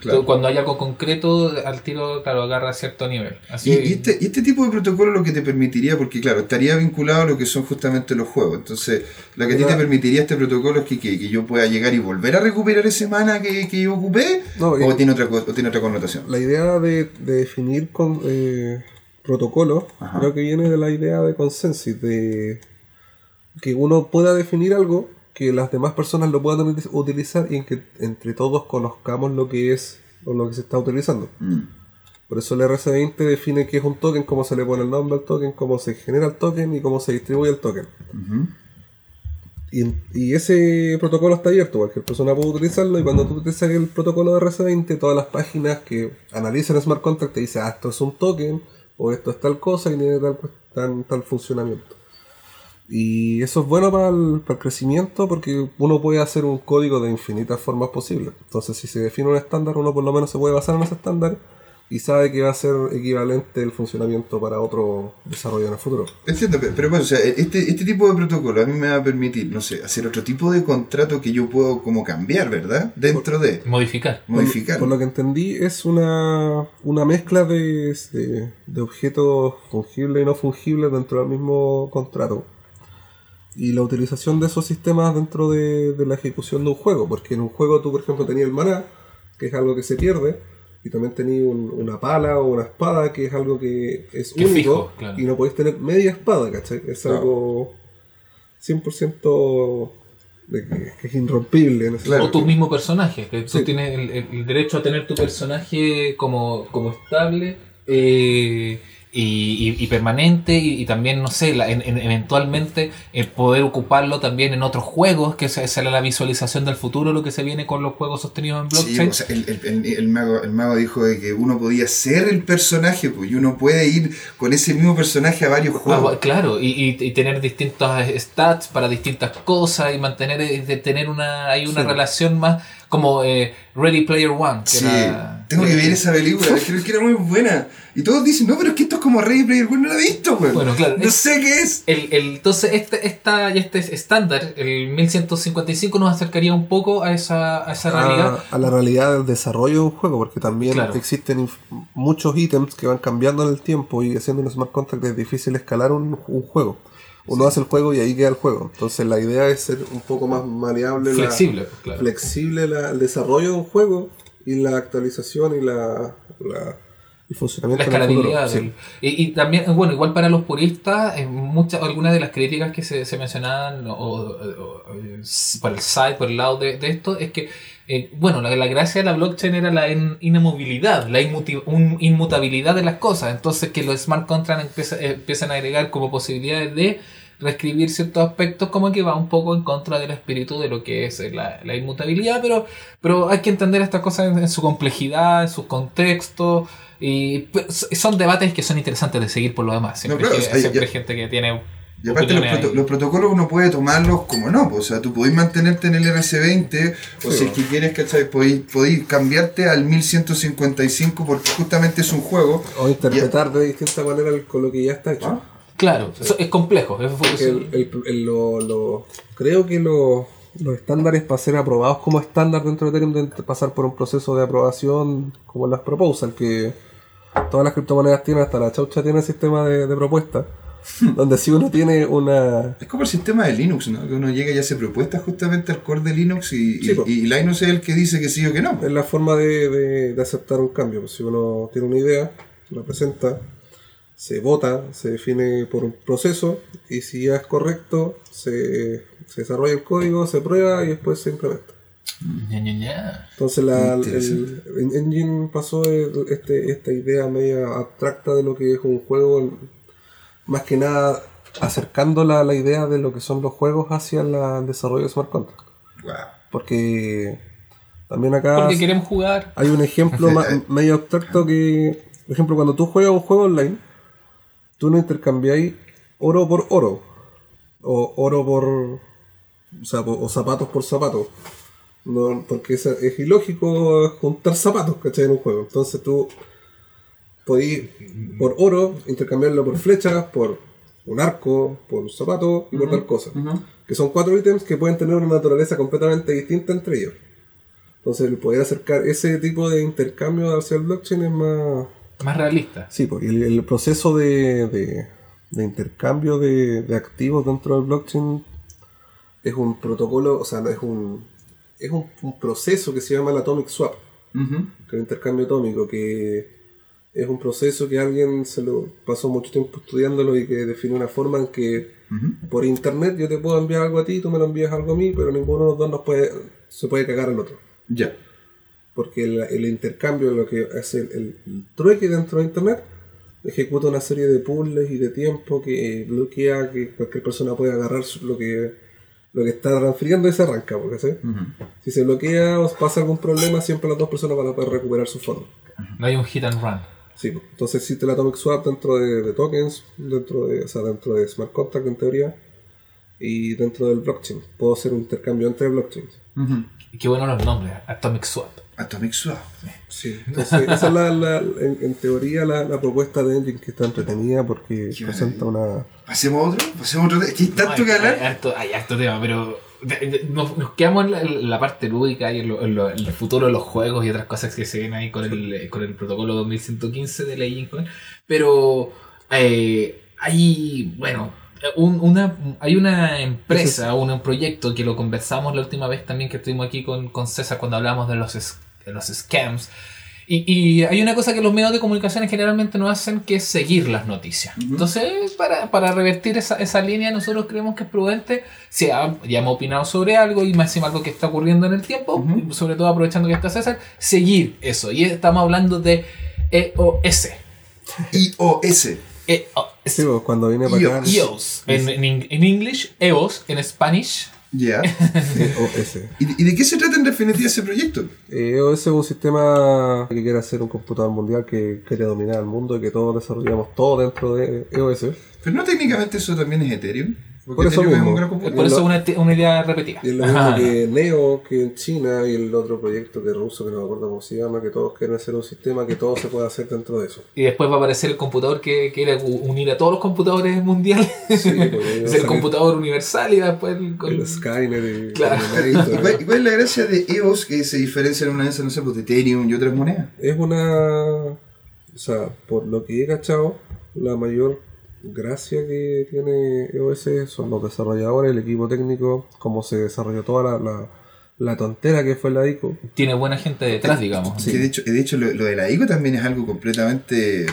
[0.00, 0.24] Claro.
[0.24, 3.36] Cuando hay algo concreto, al tiro, claro, agarra a cierto nivel.
[3.50, 6.40] Así Y, y este, y este tipo de protocolo lo que te permitiría, porque claro,
[6.40, 8.56] estaría vinculado a lo que son justamente los juegos.
[8.58, 9.02] Entonces,
[9.36, 11.92] lo que a ti te permitiría este protocolo es que, que, que yo pueda llegar
[11.92, 15.26] y volver a recuperar ese mana que, que yo ocupé, No, y- o, tiene otra,
[15.26, 16.24] o tiene otra connotación.
[16.28, 18.82] La idea de, de definir con, eh,
[19.22, 20.18] protocolos Ajá.
[20.18, 22.60] creo que viene de la idea de consensus, de
[23.60, 27.64] que uno pueda definir algo, que las demás personas lo puedan uti- utilizar y en
[27.64, 31.28] que entre todos conozcamos lo que es o lo que se está utilizando.
[31.40, 31.60] Mm.
[32.28, 35.16] Por eso el RC20 define qué es un token, cómo se le pone el nombre
[35.16, 37.86] al token, cómo se genera el token y cómo se distribuye el token.
[39.70, 43.86] Y, y ese protocolo está abierto, cualquier persona puede utilizarlo y cuando tú utilizas el
[43.86, 48.00] protocolo de RC20, todas las páginas que analizan smart contract te dicen, ah, esto es
[48.02, 48.62] un token
[48.98, 50.38] o esto es tal cosa y tiene tal,
[50.74, 51.96] tal, tal funcionamiento.
[52.88, 57.00] Y eso es bueno para el, para el crecimiento porque uno puede hacer un código
[57.00, 58.32] de infinitas formas posibles.
[58.44, 60.94] Entonces si se define un estándar, uno por lo menos se puede basar en ese
[60.94, 61.36] estándar
[61.88, 66.06] y sabe que va a ser equivalente el funcionamiento para otro desarrollo en el futuro.
[66.26, 68.96] Entiendo, pe- pero bueno, o sea, este, este tipo de protocolo a mí me va
[68.96, 72.94] a permitir, no sé, hacer otro tipo de contrato que yo puedo como cambiar, ¿verdad?
[72.96, 74.22] Dentro de Modificar.
[74.26, 74.78] modificar.
[74.78, 80.34] Por lo que entendí, es una, una mezcla de, de, de objetos fungibles y no
[80.34, 82.46] fungibles dentro del mismo contrato.
[83.54, 87.08] Y la utilización de esos sistemas dentro de, de la ejecución de un juego.
[87.08, 88.84] Porque en un juego tú, por ejemplo, tenías el maná,
[89.38, 90.38] que es algo que se pierde.
[90.84, 94.44] Y también tenías un- una pala o una espada, que es algo que es Que
[94.46, 94.54] único.
[94.56, 95.18] fijo, claro.
[95.20, 96.80] Y no podéis tener media espada, ¿cachai?
[96.88, 97.18] Es Claro.
[97.18, 97.72] algo
[98.60, 99.92] 100%
[100.48, 101.86] de que, que es irrompible.
[101.86, 102.24] En ese Claro.
[102.24, 103.28] O tu mismo personaje.
[103.30, 107.56] Que tú tienes el, el- el derecho a tener tu personaje como, como estable.
[107.86, 108.80] eh,
[109.14, 109.22] y,
[109.78, 114.20] y- y permanente y, y también, no sé, la- en- en- eventualmente eh, poder ocuparlo
[114.20, 117.82] también en otros juegos, que es la visualización del futuro, lo que se viene con
[117.82, 119.08] los juegos sostenidos en Sí, blockchain.
[119.10, 122.28] o sea, el, el- el- el mago, el mago dijo de que uno podía ser
[122.28, 126.02] el personaje, pues, y uno puede ir con ese mismo personaje a varios Ah, juegos.
[126.02, 131.50] bueno, claro, y, tener distintas stats para distintas cosas y mantener eh, de tener una
[131.50, 131.86] hay una Sí.
[131.86, 134.64] relación más como eh, Ready Player One.
[134.64, 137.66] que Sí, era- tengo que ver esa película, creo que era muy buena.
[137.94, 139.94] Y todos dicen, no, pero es que esto es como Ready Player One, no la
[139.94, 140.52] he visto, güey.
[140.52, 141.84] Bueno, claro, No es- sé qué es.
[141.86, 147.12] El, el- entonces, este, esta, y este estándar, el 1155, nos acercaría un poco a
[147.14, 148.38] esa, a esa realidad.
[148.50, 150.94] a, a la realidad del desarrollo de un juego, porque también Claro.
[150.94, 151.48] existen
[151.94, 155.54] muchos ítems que van cambiando en el tiempo y haciendo un smart contract es difícil
[155.56, 156.76] escalar un, un juego.
[157.26, 158.70] Uno hace el juego y ahí queda el juego.
[158.72, 162.00] Entonces la idea es ser un poco más maleable, la- Flexible, pues, claro.
[162.00, 164.10] flexible la- el desarrollo de un juego
[164.44, 166.76] y la actualización y la, la-
[167.30, 168.48] el funcionamiento La escalabilidad.
[168.48, 168.72] Sí.
[169.00, 172.82] y, y también, bueno, igual para los puristas, en muchas, algunas de las críticas que
[172.82, 174.82] se, se mencionaban o, o- o-
[175.62, 177.48] por el side, por el lado de, de esto, es que,
[177.88, 181.18] eh, bueno, la, la gracia de la blockchain era la in- inamovilidad, la
[181.66, 183.34] un- inmutabilidad de las cosas.
[183.34, 187.00] Entonces, que los smart contracts empieza- eh, empiezan a agregar como posibilidades de
[187.40, 191.06] reescribir ciertos aspectos como que va un poco en contra del espíritu de lo que
[191.06, 192.66] es la, la inmutabilidad, pero,
[193.00, 196.68] pero hay que entender estas cosas en, en su complejidad, en sus contextos,
[197.00, 199.98] y pues, son debates que son interesantes de seguir por lo demás.
[199.98, 201.60] Siempre, No, claro, hay- siempre hay gente que tiene...
[202.04, 205.12] Y aparte los, proto- los protocolos uno puede tomarlos como no, pues, o sea, tú
[205.12, 206.94] podés mantenerte en el RC20
[207.24, 208.28] o Sí, si es que quieres, ¿cachai?
[208.28, 212.64] Podéis, podéis cambiarte al 1155 porque justamente es un juego.
[212.78, 215.26] O interpretar de distinta manera el- con lo que ya está hecho.
[215.26, 215.40] Ah.
[215.76, 216.98] Claro, eso es complejo.
[217.02, 220.28] es- el- el- el- lo- lo- creo que lo-
[220.60, 224.36] los estándares para ser aprobados como estándar dentro de Ethereum deben pasar por un proceso
[224.36, 226.72] de aprobación como las proposal, que
[227.50, 230.44] todas las criptomonedas tienen, hasta la chaucha tiene sistema de, de propuesta,
[231.16, 232.76] donde si uno tiene una...
[232.80, 234.06] Es como el sistema de Linux, ¿no?
[234.08, 237.04] Que uno llega y hace propuestas justamente al core de Linux y, y- Sí, po.
[237.06, 238.78] y Linux es el que dice que sí o que no.
[238.82, 241.00] Es la forma de, de- de aceptar un cambio.
[241.00, 242.32] Pues si uno tiene una idea,
[242.70, 243.40] la presenta,
[244.16, 249.72] se vota, se define por un proceso y si ya es correcto, se, se desarrolla
[249.74, 251.72] el código, se prueba y después se implementa.
[253.32, 258.72] Entonces la, el, el Engine pasó el- este, esta idea media abstracta de lo que
[258.74, 259.58] es un juego,
[260.46, 261.22] más que nada
[261.60, 265.08] acercando la, la idea de lo que son los juegos hacia la- el desarrollo de
[265.10, 265.60] smart contract.
[266.02, 266.12] Wow.
[266.50, 267.38] Porque
[268.08, 269.52] también acá Porque queremos jugar.
[269.56, 270.28] hay un ejemplo
[270.68, 273.76] medio abstracto que, por ejemplo, cuando tú juegas un juego online,
[274.78, 275.74] tú no intercambiáis
[276.18, 277.00] oro por oro,
[277.82, 279.00] o oro por, o,
[279.84, 281.26] sea, o zapatos por zapatos.
[282.04, 285.24] No, porque es, es ilógico juntar zapatos, ¿cachai?
[285.26, 285.60] En un juego.
[285.62, 286.28] Entonces tú
[287.44, 287.88] podéis,
[288.38, 290.58] por oro, intercambiarlo por flechas, por
[291.06, 293.30] un arco, por un zapato y por tal cosa.
[293.86, 297.14] Que son cuatro ítems que pueden tener una naturaleza completamente distinta entre ellos.
[297.98, 301.86] Entonces, el poder acercar ese tipo de intercambio hacia el blockchain es más.
[302.24, 302.88] Más realista.
[302.90, 305.06] Sí, porque el, el proceso de, de-
[305.50, 308.42] de intercambio de, de activos dentro del blockchain
[309.44, 311.24] es un protocolo, o sea, no es un.
[311.78, 313.94] Es un, un proceso que se llama el Atomic Swap,
[314.32, 316.61] que es el intercambio atómico, que
[317.14, 321.08] es un proceso que alguien se lo pasó mucho tiempo estudiándolo y que define una
[321.08, 321.90] forma en que
[322.50, 324.96] por internet yo te puedo enviar algo a ti, tú me lo envías algo a
[324.96, 326.30] mí, pero ninguno de los dos nos puede,
[326.68, 327.56] se puede cagar al otro.
[327.88, 328.14] Ya.
[328.94, 332.82] Porque el, el intercambio, lo que hace el, el- el trueque dentro de internet,
[333.44, 338.04] ejecuta una serie de puzzles y de tiempo que bloquea que cualquier persona pueda agarrar
[338.22, 338.74] lo que
[339.34, 340.78] lo que está transfiriendo y se arranca.
[340.78, 341.08] Porque, ¿sí?
[341.82, 345.08] Si se bloquea o pasa algún problema, siempre las dos personas van a poder recuperar
[345.08, 345.48] su fondo.
[345.98, 346.80] No hay un hit and run.
[347.22, 347.44] Sí, pues.
[347.52, 351.28] entonces existe el Atomic Swap dentro de, de tokens, dentro de, o sea, dentro de
[351.28, 352.36] smart contract en teoría,
[353.20, 354.42] y dentro del blockchain.
[354.58, 356.12] Puedo hacer un intercambio entre blockchains.
[356.92, 357.72] Y qué bueno los nombres.
[357.86, 358.50] Atomic Swap.
[358.76, 359.38] Atomic Swap.
[359.88, 363.70] Sí, entonces esa es la, la- en, en teoría la, la propuesta de Engine que
[363.70, 365.86] está entretenida porque Qué presenta una...
[366.06, 367.22] Pasemos otro, pasemos otro.
[367.22, 368.14] Es que hay tanto No, que hay, hablar.
[368.18, 369.58] hay harto, hay harto tema, pero
[370.30, 372.98] nos, nos quedamos en la, en la parte lúdica y en, lo- en lo- en
[372.98, 375.82] el futuro de los juegos y otras cosas que se ven ahí con el, con
[375.82, 377.44] el protocolo 2115 de la.
[378.26, 378.92] Pero
[379.30, 381.32] eh, hay, bueno,
[381.76, 386.36] un- una, hay una empresa, un, proyecto que lo conversamos la última vez también que
[386.38, 388.32] estuvimos aquí con, con César cuando hablamos de los,
[388.84, 389.68] de los scams.
[390.34, 390.44] Y,
[390.80, 393.88] y hay una cosa que los medios de comunicación generalmente no hacen que es seguir
[393.88, 394.54] las noticias.
[394.58, 399.40] Entonces, para, para revertir esa, esa línea, nosotros creemos que es prudente, si ha- ya
[399.40, 402.86] hemos opinado sobre algo y más algo que está ocurriendo en el tiempo, sobre todo
[402.88, 404.90] aprovechando que está César, seguir eso.
[404.90, 406.06] Y estamos hablando de
[406.50, 407.28] EOS.
[408.12, 408.34] IOS.
[408.38, 408.60] Oh,
[409.84, 411.02] es- Sí, cuando viene para acá.
[411.06, 411.64] EOS.
[411.66, 414.28] En, en, en English, EOS, en Spanish.
[414.52, 414.82] Ya.
[415.36, 415.96] EOS.
[416.18, 418.04] ¿Y, y de qué se trata en definitiva ese proyecto?
[418.28, 422.76] EOS es un sistema que quiere hacer un computador mundial que quiere dominar el mundo
[422.76, 425.06] y que todos desarrollamos todo dentro de E EOS.
[425.42, 427.14] Pero no técnicamente eso también es Ethereum.
[427.44, 428.12] Por eso mismo.
[428.14, 428.54] un.
[428.54, 429.98] Por eso lo- una, una idea repetida.
[430.04, 430.56] Y es lo Ajá.
[430.56, 433.78] mismo que Neo, que en China, y el otro proyecto que es ruso, que no
[433.78, 436.46] me acuerdo cómo se llama, que todos quieren hacer un sistema que todo se pueda
[436.46, 437.22] hacer dentro de eso.
[437.34, 441.10] Y después va a aparecer el computador que quiere unir a todos los computadores mundiales.
[441.30, 445.42] Sí, a es el salir computador universal y después el, con- El Skynet y Claro.
[445.58, 448.44] el ¿Y cuál, y cuál es la gracia de EOS que se diferencia en una
[448.44, 450.06] de esas, no sé, pues de Ethereum y otras monedas?
[450.20, 451.24] Es una.
[451.94, 453.56] O sea, por lo que he cachado,
[453.94, 454.60] la mayor
[455.02, 460.58] gracia que tiene EOS son los desarrolladores, el equipo técnico, cómo se desarrolló toda la,
[460.58, 460.88] la,
[461.38, 462.76] la tontera que fue la ICO.
[462.94, 464.44] tiene buena gente detrás, digamos.
[464.44, 467.46] Que de hecho, de hecho lo, lo de la ICO también es algo completamente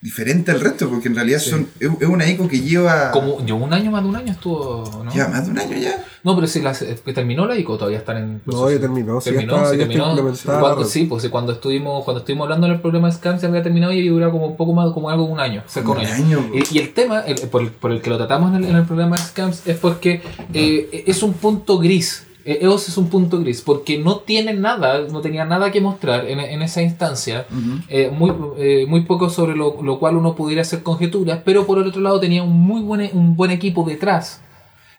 [0.00, 3.56] diferente al resto, porque en realidad son, es, es una ICO que lleva, Como yo
[3.56, 5.10] un año, más de un año estuvo, ¿no?
[5.12, 6.04] lleva más de un año ya.
[6.22, 9.30] No, pero si la, que terminó la ICO, todavía están en No, ya terminó, sí,
[9.30, 10.60] ya terminó, está- sí, ya terminó.
[10.60, 13.62] Cuando- sí, pues sí, cuando estuvimos, cuando estuvimos hablando del problema de Scam se había
[13.62, 16.04] terminado y duraba como un poco más, como algo de un año, cerca un Un
[16.06, 16.14] año.
[16.38, 18.70] año, Y, y el tema, el- por, el, por el que lo tratamos en el,
[18.70, 20.22] en el programa de Scams, es porque
[20.54, 22.24] eh, es un punto gris.
[22.50, 26.26] Eh, EOS es un punto gris, porque no tiene nada, no tenía nada que mostrar
[26.30, 27.46] en, en esa instancia,
[27.90, 31.76] eh, muy, eh, muy poco sobre lo, lo cual uno pudiera hacer conjeturas, pero por
[31.78, 34.40] el otro lado tenía un muy buen, un buen equipo detrás.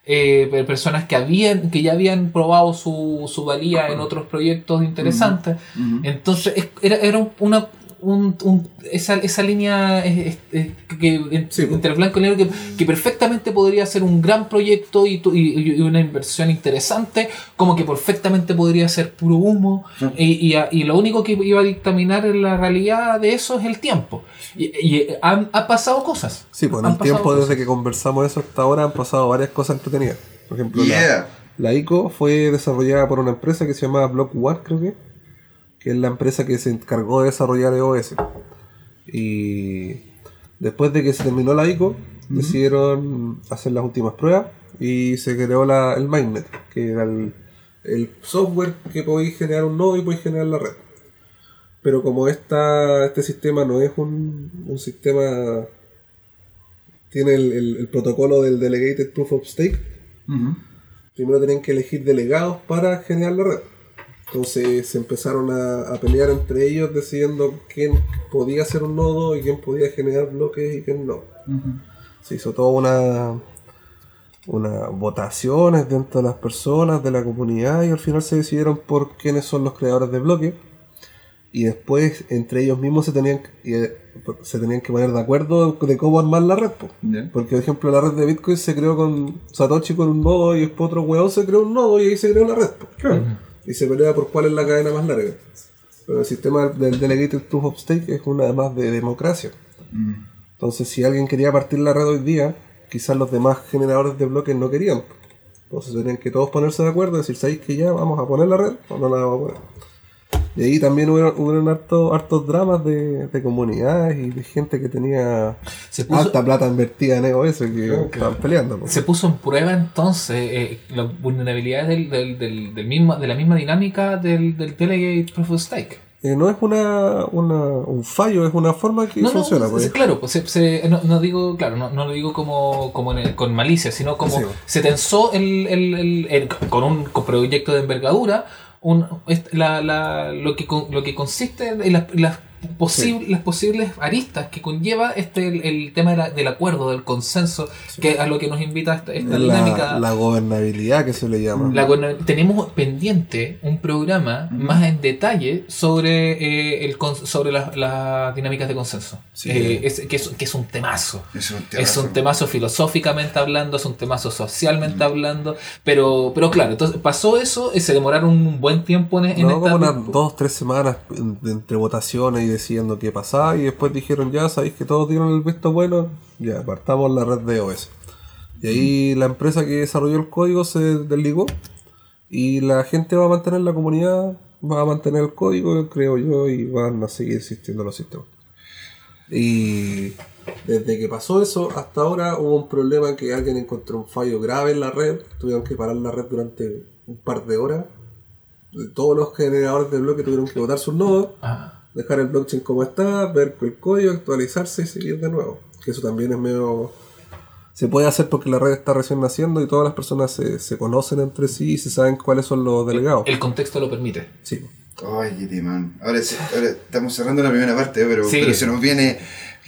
[0.06, 4.82] Eh, per- personas que habían que ya habían probado su, su valía en otros proyectos
[4.82, 5.56] interesantes.
[6.04, 7.66] Entonces es- era, era un- una
[8.02, 11.72] un- un- esa, esa línea es- es- es que, en- Sí, pues.
[11.74, 15.74] entre blanco y negro que, que perfectamente podría ser un gran proyecto y, tu- y-
[15.76, 19.84] y una inversión interesante, como que perfectamente podría ser puro humo,
[20.16, 23.58] y, y a- y lo único que iba a dictaminar en la realidad de eso
[23.58, 24.24] es el tiempo.
[24.56, 26.46] Y, y han, ha pasado cosas.
[26.50, 27.48] Sí, pues en Han el tiempo cosas.
[27.48, 30.16] desde que conversamos eso hasta ahora han pasado varias cosas entretenidas.
[30.48, 31.28] Por ejemplo, la- Yeah.
[31.58, 34.94] la, ICO fue desarrollada por una empresa que se llama Block One, creo que,
[35.80, 38.14] que es la empresa que se encargó de desarrollar EOS.
[39.06, 40.02] Y
[40.58, 41.96] después de que se terminó la ICO,
[42.28, 44.46] decidieron hacer las últimas pruebas
[44.78, 47.32] y se creó la, el mainnet, que era el,
[47.84, 50.70] el software que podéis generar un nodo y podéis generar la red.
[51.82, 55.64] Pero como esta, este sistema no es un, un sistema
[57.10, 59.78] tiene el, el- el protocolo del Delegated Proof of Stake.
[61.16, 63.58] Primero tenían que elegir delegados para generar la red.
[64.32, 69.42] Entonces se empezaron a, a pelear entre ellos decidiendo quién podía ser un nodo y
[69.42, 71.22] quién podía generar bloques y quién no.
[72.22, 73.40] Se hizo toda una,
[74.46, 79.16] una votaciones dentro de las personas, de la comunidad y al final se decidieron por
[79.16, 80.54] quiénes son los creadores de bloques
[81.52, 83.98] y después entre ellos mismos se tenían, eh,
[84.42, 86.70] se tenían que poner de acuerdo de cómo armar la red.
[87.32, 90.60] Porque, por ejemplo, la red de Bitcoin se creó con Satoshi con un nodo y
[90.60, 92.70] después otro weón se creó un nodo y ahí se creó la red.
[92.70, 92.86] po.
[93.70, 95.32] Y se pelea por cuál es la cadena más larga.
[96.04, 99.52] Pero el sistema del Delegated Proof of Stake es una más de democracia.
[100.54, 102.56] Entonces, si alguien quería partir la red hoy día,
[102.90, 105.04] quizás los demás generadores de bloques no querían.
[105.66, 108.48] Entonces tenían que todos ponerse de acuerdo y decir, ¿sabéis que ya vamos a poner
[108.48, 109.62] la red o no la vamos a poner?
[110.56, 114.88] Y ahí también hubo, hubo hartos, hartos dramas de, de comunidades y de gente que
[114.88, 115.56] tenía
[115.90, 118.78] Se puso- alta plata invertida en EOS que estaban peleando.
[118.78, 118.92] pues.
[118.92, 123.34] Se puso en prueba entonces eh, las vulnerabilidades del, del, del, del mismo, de la
[123.34, 125.98] misma dinámica del, del Delegate Proof of Stake.
[126.22, 129.64] Eh, no es una, una, un fallo, es una forma que No, no, funciona.
[129.66, 129.84] es- pues.
[129.86, 133.12] es claro, pues se, se- no, no digo, claro, no, no lo digo como, como
[133.12, 134.44] en el- con malicia, sino como Sí.
[134.66, 138.44] se tensó el, el- el- el- con un con proyecto de envergadura
[138.80, 139.06] un,
[139.52, 142.38] la, la- lo, que, lo que consiste en las, las,
[142.78, 147.02] posible- las posibles aristas que conlleva este el, el tema de la- del acuerdo, del
[147.04, 147.68] consenso,
[148.00, 149.92] que a lo que nos invita esta, esta dinámica.
[149.94, 151.72] la, la gobernabilidad que se le llama.
[151.74, 151.86] La
[152.24, 158.74] tenemos pendiente un programa más en detalle sobre eh, el sobre las las dinámicas de
[158.74, 159.18] consenso.
[159.32, 159.50] Sí.
[159.50, 161.22] Eh, es, que, es, que es un temazo.
[161.34, 162.00] Es un Es temazo.
[162.02, 167.72] un temazo filosóficamente hablando, es un temazo socialmente hablando, pero, pero claro, entonces pasó eso,
[167.74, 170.96] y se demoraron un buen tiempo en, en No, esta- como unas dos, tres semanas
[171.16, 175.32] en- entre votaciones y decidiendo qué pasaba y después dijeron ya, sabéis que todos dieron
[175.34, 176.08] el visto bueno,
[176.38, 177.90] ya, partamos la red de EOS.
[178.62, 181.46] Y ahí la empresa que desarrolló el código se desligó
[182.28, 186.48] y la gente va a mantener la comunidad, va a mantener el código, creo yo,
[186.48, 188.26] y van a seguir existiendo los sistemas.
[189.30, 190.12] Y
[190.66, 194.72] desde que pasó eso hasta ahora hubo un problema que alguien encontró un fallo grave
[194.72, 197.86] en la red, tuvieron que parar la red durante un par de horas.
[198.94, 202.82] Todos los generadores de bloque tuvieron que votar sus nodos, Ah, dejar el blockchain como
[202.82, 205.60] está, ver el código, actualizarse y seguir de nuevo.
[205.84, 206.92] Que eso también es medio...
[207.72, 210.76] Se puede hacer porque la red está recién naciendo y todas las personas se, se
[210.76, 213.22] conocen entre sí y se saben cuáles son los delegados.
[213.26, 214.28] El contexto lo permite.
[214.42, 214.60] Sí.
[215.18, 215.94] Ay, qué timón.
[216.02, 218.40] Ahora, sí, ahora estamos cerrando la primera parte, pero, Sí.
[218.42, 219.18] pero se nos viene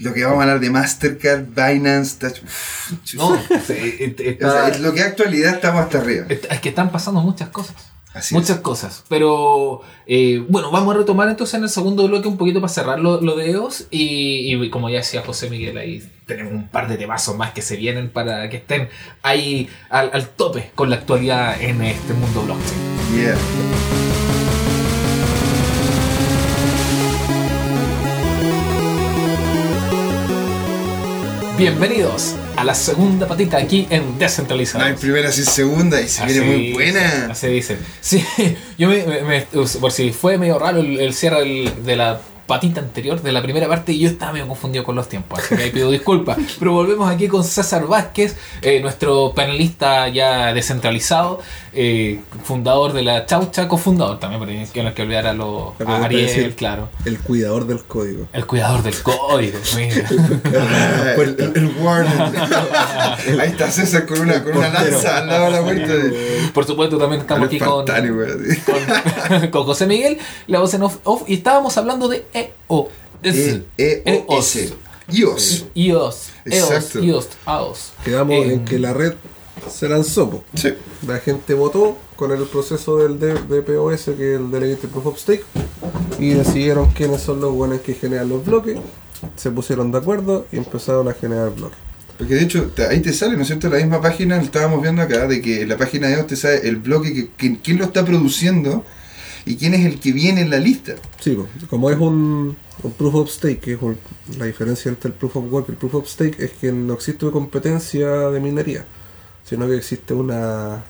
[0.00, 2.42] lo que vamos a hablar de Mastercard, Binance, Touch.
[2.44, 6.26] Uf, No, O sea, está- es lo que es actualidad estamos hasta arriba.
[6.28, 7.76] es que están pasando muchas cosas.
[8.14, 8.62] Así muchas es.
[8.62, 9.04] cosas.
[9.08, 13.00] Pero eh, bueno, vamos a retomar entonces en el segundo bloque un poquito para cerrar
[13.00, 13.86] lo, lo de EOS.
[13.90, 17.62] Y, y como ya decía José Miguel, ahí tenemos un par de temazos más que
[17.62, 18.88] se vienen para que estén
[19.22, 22.92] ahí al, al tope con la actualidad en este mundo blockchain.
[23.14, 24.11] Yeah.
[31.66, 34.98] Bienvenidos a la segunda patita aquí en No hay Descentralizados.
[35.00, 37.28] primera sin segunda y se viene muy buena.
[37.30, 37.78] Así dicen.
[38.00, 38.24] Sí,
[38.78, 39.46] yo me, me- me-
[39.80, 43.40] por si fue medio raro el, el cierre del- de la patita anterior, de la
[43.40, 46.36] primera parte, y yo estaba medio confundido con los tiempos, así que ahí pido disculpas.
[46.58, 51.40] Pero volvemos aquí con César Vázquez, eh, nuestro panelista ya descentralizado,
[51.74, 55.72] eh, fundador de la Chaucha, cofundador también, porque que no hay que olvidar a, los
[55.86, 56.88] a Ariel, decir- claro.
[57.04, 58.26] El cuidador del código.
[58.32, 60.08] El cuidador del código, mira.
[61.16, 62.20] El, el, el warden.
[63.40, 65.92] Ahí está César con una, con una lanza al lado de la puerta.
[65.96, 70.96] De, Por supuesto, también estamos aquí con, con, con José Miguel, la voz en off,
[71.04, 72.88] off, y estábamos hablando de EO.
[73.22, 74.74] E- E-O-S.
[75.08, 75.64] IOS.
[75.74, 75.74] IOS.
[75.74, 76.28] EOS.
[76.44, 77.00] Exacto.
[77.00, 77.28] IOS.
[78.04, 79.14] Quedamos Eh, en que la red
[79.70, 80.30] se lanzó.
[80.30, 80.44] po.
[80.54, 80.70] Sí.
[81.06, 85.44] La gente votó con el proceso del DPoS, que es el Delegated Proof of Stake,
[86.18, 88.78] y decidieron quiénes son los buenos que generan los bloques.
[89.36, 91.78] Se pusieron de acuerdo y empezaron a generar bloques.
[92.18, 93.68] Porque de hecho, ahí te sale, ¿no es cierto?
[93.68, 96.36] La misma página, lo estábamos viendo acá, de que en la página de EOS te
[96.36, 98.84] sale el bloque, que, que- quién lo está produciendo
[99.44, 100.94] y quién es el que viene en la lista.
[101.18, 101.36] Sí,
[101.68, 103.96] como es un, un Proof of Stake, que es un-
[104.38, 106.94] la diferencia entre el Proof of Work y el Proof of Stake es que no
[106.94, 108.84] existe competencia de minería,
[109.44, 110.84] sino que existe una,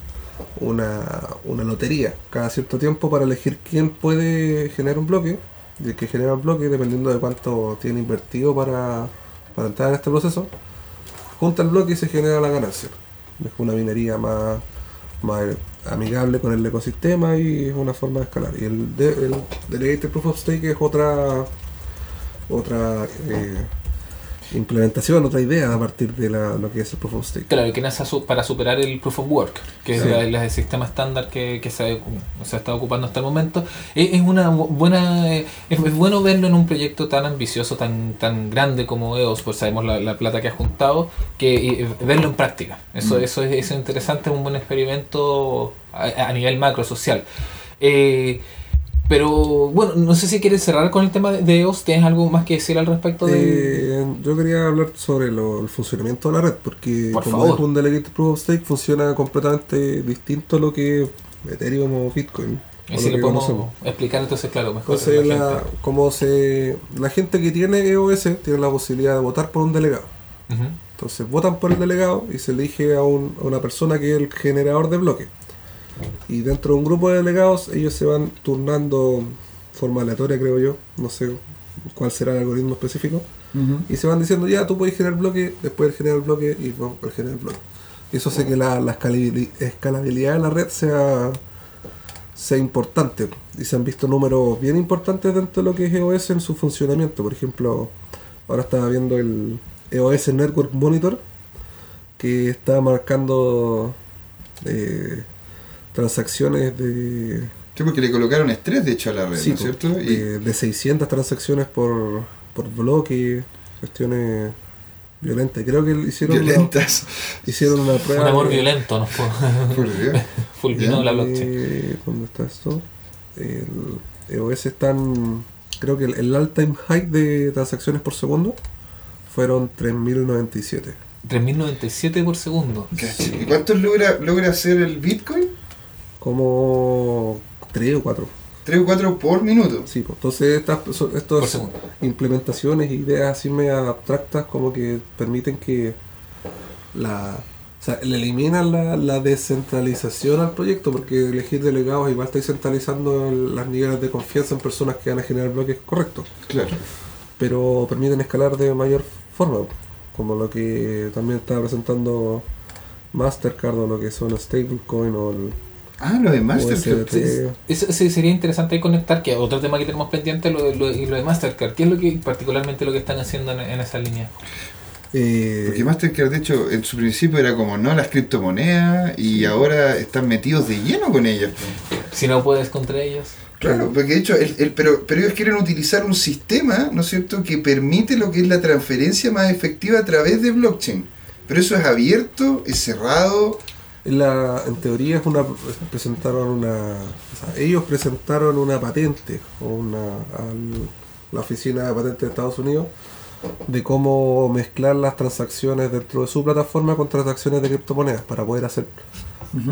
[0.61, 1.03] una,
[1.45, 5.39] una lotería cada cierto tiempo para elegir quién puede generar un bloque,
[5.83, 9.09] y el que genera el bloque, dependiendo de cuánto tiene invertido para,
[9.55, 10.47] para entrar en este proceso,
[11.41, 12.89] junta el bloque y se genera la ganancia.
[13.45, 14.61] Es una minería más,
[15.23, 15.43] más
[15.87, 18.53] amigable con el ecosistema y es una forma de escalar.
[18.61, 19.35] Y el, de, el
[19.69, 21.45] Delegated Proof of Stake es otra
[22.49, 23.67] otra eh,
[24.55, 27.47] implementación, otra idea a partir de la, lo que es el Proof of Stake.
[27.47, 30.09] Claro, que nace para superar el Proof of Work, que es Sí.
[30.09, 32.01] el sistema estándar que, que se,
[32.45, 33.65] se está ocupando hasta el momento.
[33.95, 38.15] Es, es una bu- buena es, es bueno verlo en un proyecto tan ambicioso, tan
[38.19, 42.29] tan grande como EOS, pues sabemos la, la plata que ha juntado, que eh, verlo
[42.29, 42.79] en práctica.
[42.95, 43.25] Eso, Mm.
[43.25, 47.25] eso, es, eso es interesante, es un buen experimento a, a nivel macro social.
[47.81, 48.41] Eh,
[49.09, 49.29] pero
[49.69, 51.85] bueno, no sé si quieres cerrar con el tema de- EOS.
[51.85, 54.01] ¿Tienes algo más que decir al respecto de.?
[54.03, 57.55] Eh, yo quería hablar sobre lo- el funcionamiento de la red, porque Por como favor.
[57.59, 61.09] es un Delegated Proof of Stake, funciona completamente distinto a lo que
[61.51, 62.61] Ethereum o Bitcoin.
[62.89, 63.75] y si lo podemos conocemos.
[63.85, 64.97] explicar entonces, claro, mejor.
[64.97, 69.51] Entonces, la la, como se, la gente que tiene EOS tiene la posibilidad de votar
[69.51, 70.03] por un delegado.
[70.53, 70.65] Ujú.
[70.97, 74.21] Entonces votan por el delegado y se elige a, un- a una persona que es
[74.21, 75.29] el generador de bloques.
[76.29, 79.23] Y dentro de un grupo de delegados ellos se van turnando
[79.73, 80.77] forma aleatoria, creo yo.
[80.97, 81.33] No sé
[81.95, 83.23] cuál será el algoritmo específico.
[83.89, 86.69] Y se van diciendo, ya, tú puedes generar bloque, después él genera el bloque y
[86.69, 87.59] el generar bloque.
[88.11, 91.31] Y eso hace que la, la escalabili- escalabilidad de la red sea,
[92.35, 93.29] sea importante.
[93.59, 96.55] Y se han visto números bien importantes dentro de lo que es EOS en su
[96.55, 97.23] funcionamiento.
[97.23, 97.91] Por ejemplo,
[98.49, 99.59] ahora estaba viendo el
[99.91, 101.19] EOS Network Monitor,
[102.17, 103.95] que está marcando
[104.65, 105.25] eh,
[105.93, 107.41] transacciones de,
[107.75, 109.89] Sí, porque le colocaron estrés, de hecho, a la red, sí, ¿no es cierto?
[110.01, 112.25] Y, de, de 600 transacciones por,
[112.55, 113.43] por bloque,
[113.81, 114.53] cuestiones
[115.23, 115.65] violentas.
[115.65, 117.07] Creo que hicieron, una, violentas.
[117.47, 118.23] hicieron una prueba.
[118.25, 119.27] Un amor de- violento nos fue-
[120.61, 121.49] fulminó la blockchain.
[121.51, 122.83] Eh, ¿Dónde está esto?
[123.37, 123.67] El
[124.29, 125.45] EOS están.
[125.81, 128.55] Creo que el, el all-time high de transacciones por segundo
[129.35, 130.93] fueron 3097.
[131.29, 132.89] 3097 por segundo.
[133.41, 135.45] ¿Y cuántos logra, logra hacer el Bitcoin?
[136.23, 137.41] Como
[137.73, 138.27] 3 o 4.
[138.65, 139.83] 3 o 4 por minuto.
[139.87, 140.79] Sí, pues, entonces estas
[141.17, 141.61] estas
[142.01, 145.95] implementaciones, ideas así medio abstractas como que permiten que
[146.95, 147.37] la
[147.81, 153.33] o sea, le eliminan la, la descentralización al proyecto porque elegir delegados igual está centralizando
[153.33, 156.71] las niveles de confianza en personas que van a generar bloques correctos, Claro.
[157.39, 159.03] pero permiten escalar de mayor
[159.37, 159.67] forma,
[160.17, 162.41] como lo que también estaba presentando
[163.15, 165.53] Mastercard o lo que son stablecoin o el
[166.05, 167.07] Ah, lo de Mastercard.
[167.69, 170.89] Eso sí, sería interesante ahí conectar, que otro tema que tenemos pendiente lo, de- lo,
[170.91, 171.75] de- y lo de Mastercard.
[171.75, 174.29] ¿Qué es lo que particularmente lo que están haciendo en, en esa línea?
[175.15, 179.97] Eh, Porque Mastercard, de hecho, en su principio era como no las criptomonedas y ahora
[179.97, 181.51] están metidos de lleno con ellas.
[182.13, 183.29] Si no puedes contra ellos.
[183.59, 187.09] Claro, porque de hecho, el, el- pero, pero ellos quieren utilizar un sistema, ¿no es
[187.09, 191.05] cierto?, que permite lo que es la transferencia más efectiva a través de blockchain.
[191.47, 193.59] Pero eso es abierto, es cerrado.
[194.05, 195.45] En, la, en teoría es una
[195.91, 200.89] presentaron una o sea, ellos presentaron una patente una al-
[201.31, 202.87] la oficina de patentes de Estados Unidos
[203.67, 208.65] de cómo mezclar las transacciones dentro de su plataforma con transacciones de criptomonedas para poder
[208.65, 208.87] hacer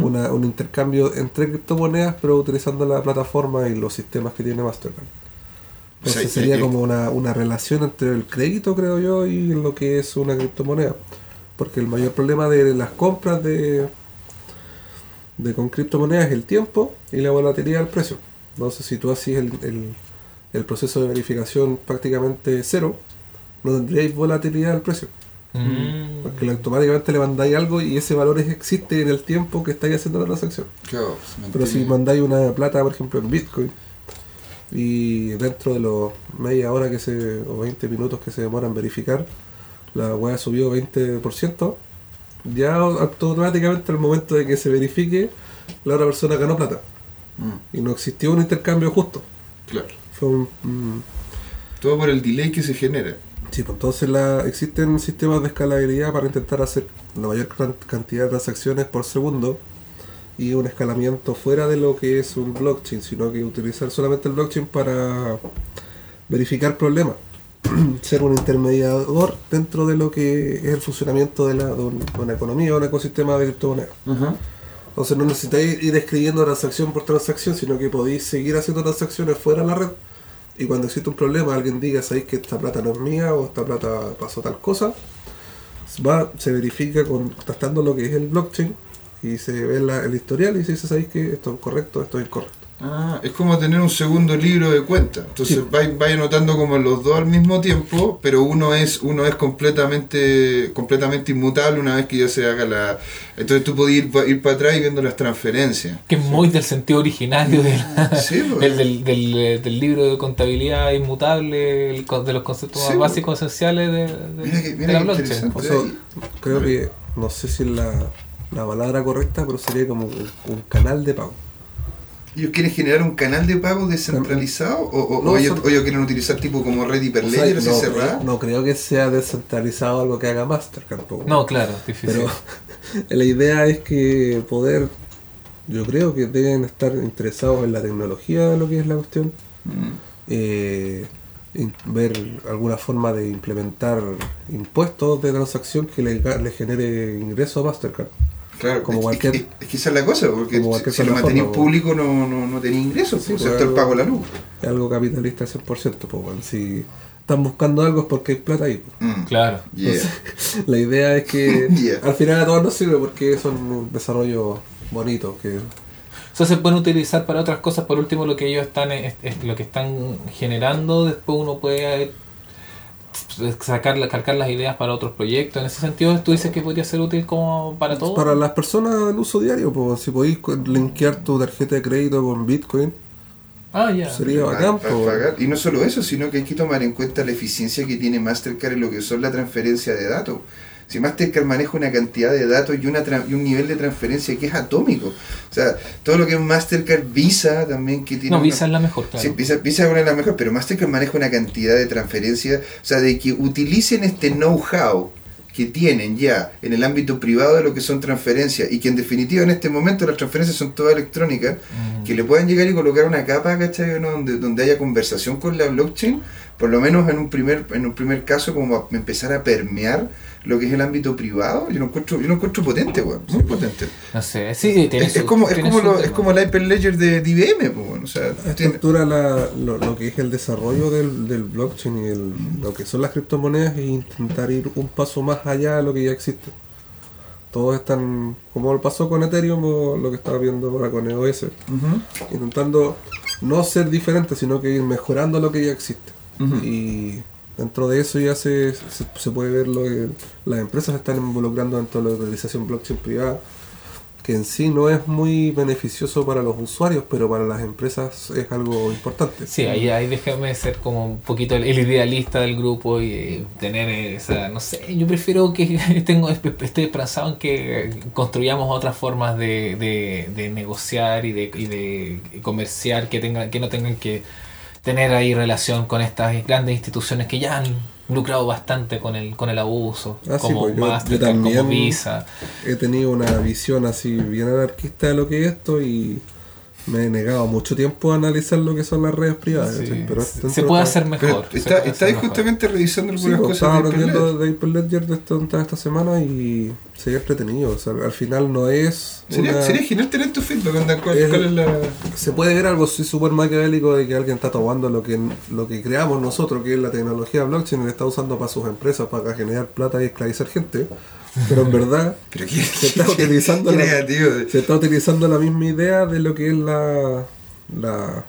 [0.02, 5.04] una- un intercambio entre criptomonedas pero utilizando la plataforma y los sistemas que tiene Mastercard.
[6.02, 9.48] O sea, Entonces sería eh, como una, una relación entre el crédito, creo yo, y
[9.48, 10.96] lo que es una criptomoneda.
[11.56, 13.88] Porque el mayor problema de las compras de,
[15.42, 18.16] de con criptomonedas es el tiempo y la volatilidad del precio.
[18.54, 19.94] Entonces, si tú haces el, el,
[20.52, 22.96] el proceso de verificación prácticamente cero,
[23.62, 25.08] no tendríais volatilidad del precio.
[25.52, 26.22] Mm.
[26.22, 30.20] Porque automáticamente le mandáis algo y ese valor existe en el tiempo que estáis haciendo
[30.20, 30.66] la transacción.
[30.88, 31.16] Claro,
[31.52, 33.70] Pero si mandáis una plata, por ejemplo, en Bitcoin,
[34.72, 38.74] y dentro de los media hora que se, o 20 minutos que se demoran en
[38.74, 39.26] verificar,
[39.94, 41.74] la web subió 20%,
[42.44, 45.30] ya automáticamente al momento de que se verifique,
[45.84, 46.80] la otra persona ganó plata.
[47.38, 49.22] Mm, Y no existió un intercambio justo.
[49.66, 49.88] claro.
[50.12, 51.02] Fue un, un-
[51.80, 53.16] Todo por el delay que se genera.
[53.50, 56.86] Sí, pues entonces la, existen sistemas de escalabilidad para intentar hacer
[57.20, 59.58] la mayor can- cantidad de transacciones por segundo
[60.38, 64.34] y un escalamiento fuera de lo que es un blockchain, sino que utilizar solamente el
[64.34, 65.38] blockchain para
[66.28, 67.14] verificar problemas.
[68.02, 72.20] Ser un intermediador dentro de lo que es el funcionamiento de, la, de un- de
[72.20, 73.90] una economía o un ecosistema de criptomonedas.
[74.88, 79.62] Entonces no necesitáis ir escribiendo transacción por transacción, sino que podéis seguir haciendo transacciones fuera
[79.62, 79.88] de la red.
[80.58, 83.46] Y cuando existe un problema, alguien diga, sabéis que esta plata no es mía o
[83.46, 84.92] esta plata pasó tal cosa,
[86.06, 88.74] va, se verifica contactando lo que es el blockchain
[89.22, 92.18] y se ve la- el historial y se dice, sabéis que esto es correcto, esto
[92.18, 92.59] es incorrecto.
[92.82, 95.20] Ah, es como tener un segundo libro de cuenta.
[95.20, 95.64] Entonces Sí.
[95.70, 100.70] vais, vais anotando como los dos al mismo tiempo, pero uno es uno es completamente
[100.74, 102.98] completamente inmutable una vez que ya se haga la...
[103.36, 105.98] Entonces tú podés ir, ir para atrás y viendo las transferencias.
[106.08, 108.60] Que es muy del sentido originario de la- Sí, pues.
[108.60, 112.88] del, del, del, eh, del libro de contabilidad inmutable, el con- de los conceptos Sí,
[112.88, 113.10] más pues.
[113.10, 115.52] básicos esenciales de, de- Mira que- de mira la que blockchain.
[115.54, 115.76] O sea,
[116.40, 117.92] creo que, no sé si es la,
[118.52, 121.34] la palabra correcta, pero sería como un, un canal de pago.
[122.36, 124.78] ¿Ellos quieren generar un canal de pago descentralizado?
[124.78, 127.44] ¿O, o- No, o ellos, son- o ellos quieren utilizar tipo como Red O sea,
[127.44, 128.20] así no, cerrada?
[128.24, 131.00] no creo que sea descentralizado algo que haga Mastercard.
[131.02, 131.24] po.
[131.26, 132.10] No, claro, difícil.
[132.20, 132.30] Pero
[133.08, 134.88] la idea es que poder,
[135.66, 139.32] yo creo que deben estar interesados en la tecnología de lo que es la cuestión,
[139.64, 139.90] Mm.
[140.28, 141.06] eh,
[141.54, 142.12] in- ver
[142.48, 144.00] alguna forma de implementar
[144.50, 148.06] impuestos de transacción que le, le genere ingreso a Mastercard.
[148.60, 150.94] Claro, Como es, cualquier- es, es que esa es la cosa, porque como si, cualquier
[151.30, 151.52] si lo po.
[151.52, 154.20] público no, no, no tenéis ingresos, Sí, pues, excepto el pago a la luz.
[154.62, 156.84] Es algo capitalista al 100%, pues, bueno, si
[157.20, 158.82] están buscando algo es porque hay plata ahí.
[158.98, 159.16] pues.
[159.18, 159.22] Mm.
[159.24, 159.60] Claro.
[159.74, 159.92] Yeah.
[159.94, 160.10] Entonces,
[160.66, 162.00] la idea es que Yeah.
[162.02, 165.58] al final a todos nos sirve porque son un desarrollo bonito, que
[166.34, 167.84] Eso se puede utilizar para otras cosas.
[167.86, 171.04] Por último, lo que ellos están es, es lo que están generando.
[171.06, 172.12] Después uno puede
[173.60, 175.60] sacar, calcar las ideas para otros proyectos.
[175.60, 178.14] En ese sentido, tú dices que podría ser útil como para todo.
[178.14, 182.46] Para las personas en uso diario, pues, si podéis linkear tu tarjeta de crédito con
[182.46, 182.92] Bitcoin,
[183.72, 184.10] Ah, ya.
[184.10, 184.78] sería bacán.
[184.78, 184.92] pues.
[184.92, 185.34] pagar.
[185.38, 188.18] Y no solo eso, sino que hay que tomar en cuenta la eficiencia que tiene
[188.18, 190.38] Mastercard en lo que son la transferencia de datos.
[190.90, 194.46] Si Mastercard maneja una cantidad de datos y, una y un nivel de transferencia que
[194.46, 195.06] es atómico.
[195.06, 198.30] O sea, todo lo que es Mastercard, Visa también que tiene...
[198.30, 199.22] No, una- Visa es la mejor, claro.
[199.22, 202.60] Sí, Visa, Visa es una de las mejores, pero Mastercard maneja una cantidad de transferencias,
[202.60, 205.12] o sea, de que utilicen este know-how
[205.54, 208.96] que tienen ya en el ámbito privado de lo que son transferencias y que en
[208.96, 211.56] definitiva en este momento las transferencias son todas electrónicas,
[212.00, 212.04] Mm.
[212.04, 214.00] que le puedan llegar y colocar una capa, ¿cachai?
[214.00, 214.10] ¿no?
[214.12, 216.20] Donde, donde haya conversación con la blockchain,
[216.56, 220.08] por lo menos en un primer, en un primer caso como a empezar a permear
[220.44, 223.42] lo que es el ámbito privado, yo lo encuentro, yo lo encuentro potente, weón, muy
[223.42, 223.86] potente.
[224.14, 227.20] No sé, sí, tiene Es, como, es como, su lo, es como el Hyperledger de,
[227.20, 230.18] de IBM, pues, bueno, o sea, A esta tiene- altura la- lo, lo que es
[230.18, 232.32] el desarrollo del, del blockchain y el-
[232.62, 236.04] lo que son las criptomonedas es intentar ir un paso más allá de lo que
[236.04, 236.50] ya existe.
[237.52, 241.46] Todos están, como pasó con Ethereum o lo que estaba viendo ahora con EOS,
[242.32, 242.96] intentando
[243.40, 246.12] no ser diferentes, sino que ir mejorando lo que ya existe.
[246.62, 247.18] Y
[247.60, 250.08] dentro de eso ya se, se, puede ver lo que
[250.46, 253.38] las empresas están involucrando dentro de la utilización blockchain privada,
[254.22, 258.50] que en sí no es muy beneficioso para los usuarios, pero para las empresas es
[258.50, 259.46] algo importante.
[259.46, 263.44] Sí, ahí, ahí déjame ser como un poquito el, el idealista del grupo y eh,
[263.58, 269.36] tener esa, no sé, yo prefiero que tengo, estoy esperanzado en que construyamos otras formas
[269.36, 274.22] de, de, de negociar y de, y de comerciar que tengan, que no tengan que
[274.82, 277.64] tener ahí relación con estas grandes instituciones que ya han
[278.08, 281.64] lucrado bastante con el, con el abuso, Ah, sí, como pues yo- yo Mastercard, como
[281.64, 282.26] Visa.
[282.66, 286.20] He tenido una visión así bien anarquista de lo que es esto y
[286.86, 289.76] me he negado mucho tiempo a analizar lo que son las redes privadas.
[289.76, 290.04] Sí.
[290.08, 291.46] Pero se- puede hacer mejor.
[291.52, 292.28] Está, puede está hacer ahí mejor.
[292.28, 296.20] justamente revisando Sí, algunas pues, cosas estaba aprendiendo de Hyperledger de esto, toda esta semana
[296.20, 297.70] y sería entretenido.
[297.70, 299.24] O sea, al final no es.
[299.28, 301.78] Sería, una- sería genial tener tu feedback, onda, ¿cuál, El- cuál es la...?
[302.16, 305.18] se puede ver algo súper maquiavélico de que alguien está tomando lo que,
[305.52, 308.66] lo que creamos nosotros, que es la tecnología blockchain, y la está usando para sus
[308.66, 310.86] empresas, para generar plata y esclavizar gente.
[311.48, 314.30] Pero en verdad Pero qué, se está utilizando qué la, negativo.
[314.50, 317.24] se está utilizando la misma idea de lo que es la,
[317.76, 318.24] la,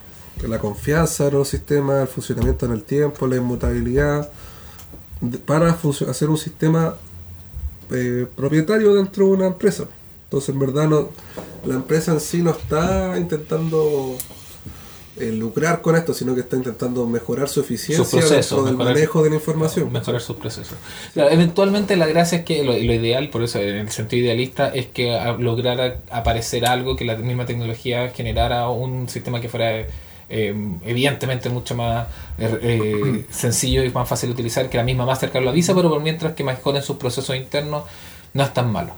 [0.47, 4.29] la confianza en los sistemas, el funcionamiento en el tiempo, la inmutabilidad,
[5.45, 6.95] para hacer un sistema
[7.91, 9.85] eh, propietario dentro de una empresa.
[10.25, 11.09] Entonces, en verdad, no,
[11.65, 14.15] la empresa en sí no está intentando
[15.17, 18.73] eh, lucrar con esto, sino que está intentando mejorar su eficiencia Sus procesos, dentro del
[18.77, 19.91] mejorar- manejo de la información.
[19.91, 20.77] mejorar sus procesos.
[21.13, 24.69] Claro, eventualmente la gracia es que lo, lo ideal, por eso en el sentido idealista,
[24.69, 29.85] es que a- lograra aparecer algo que la misma tecnología generara un sistema que fuera
[30.33, 30.55] eh,
[30.85, 32.07] evidentemente mucho más
[32.39, 35.89] eh, eh, sencillo y más fácil de utilizar que la misma Mastercard lo avisa, pero
[35.89, 37.83] por mientras que mejoren sus procesos internos
[38.33, 38.95] no es tan malo.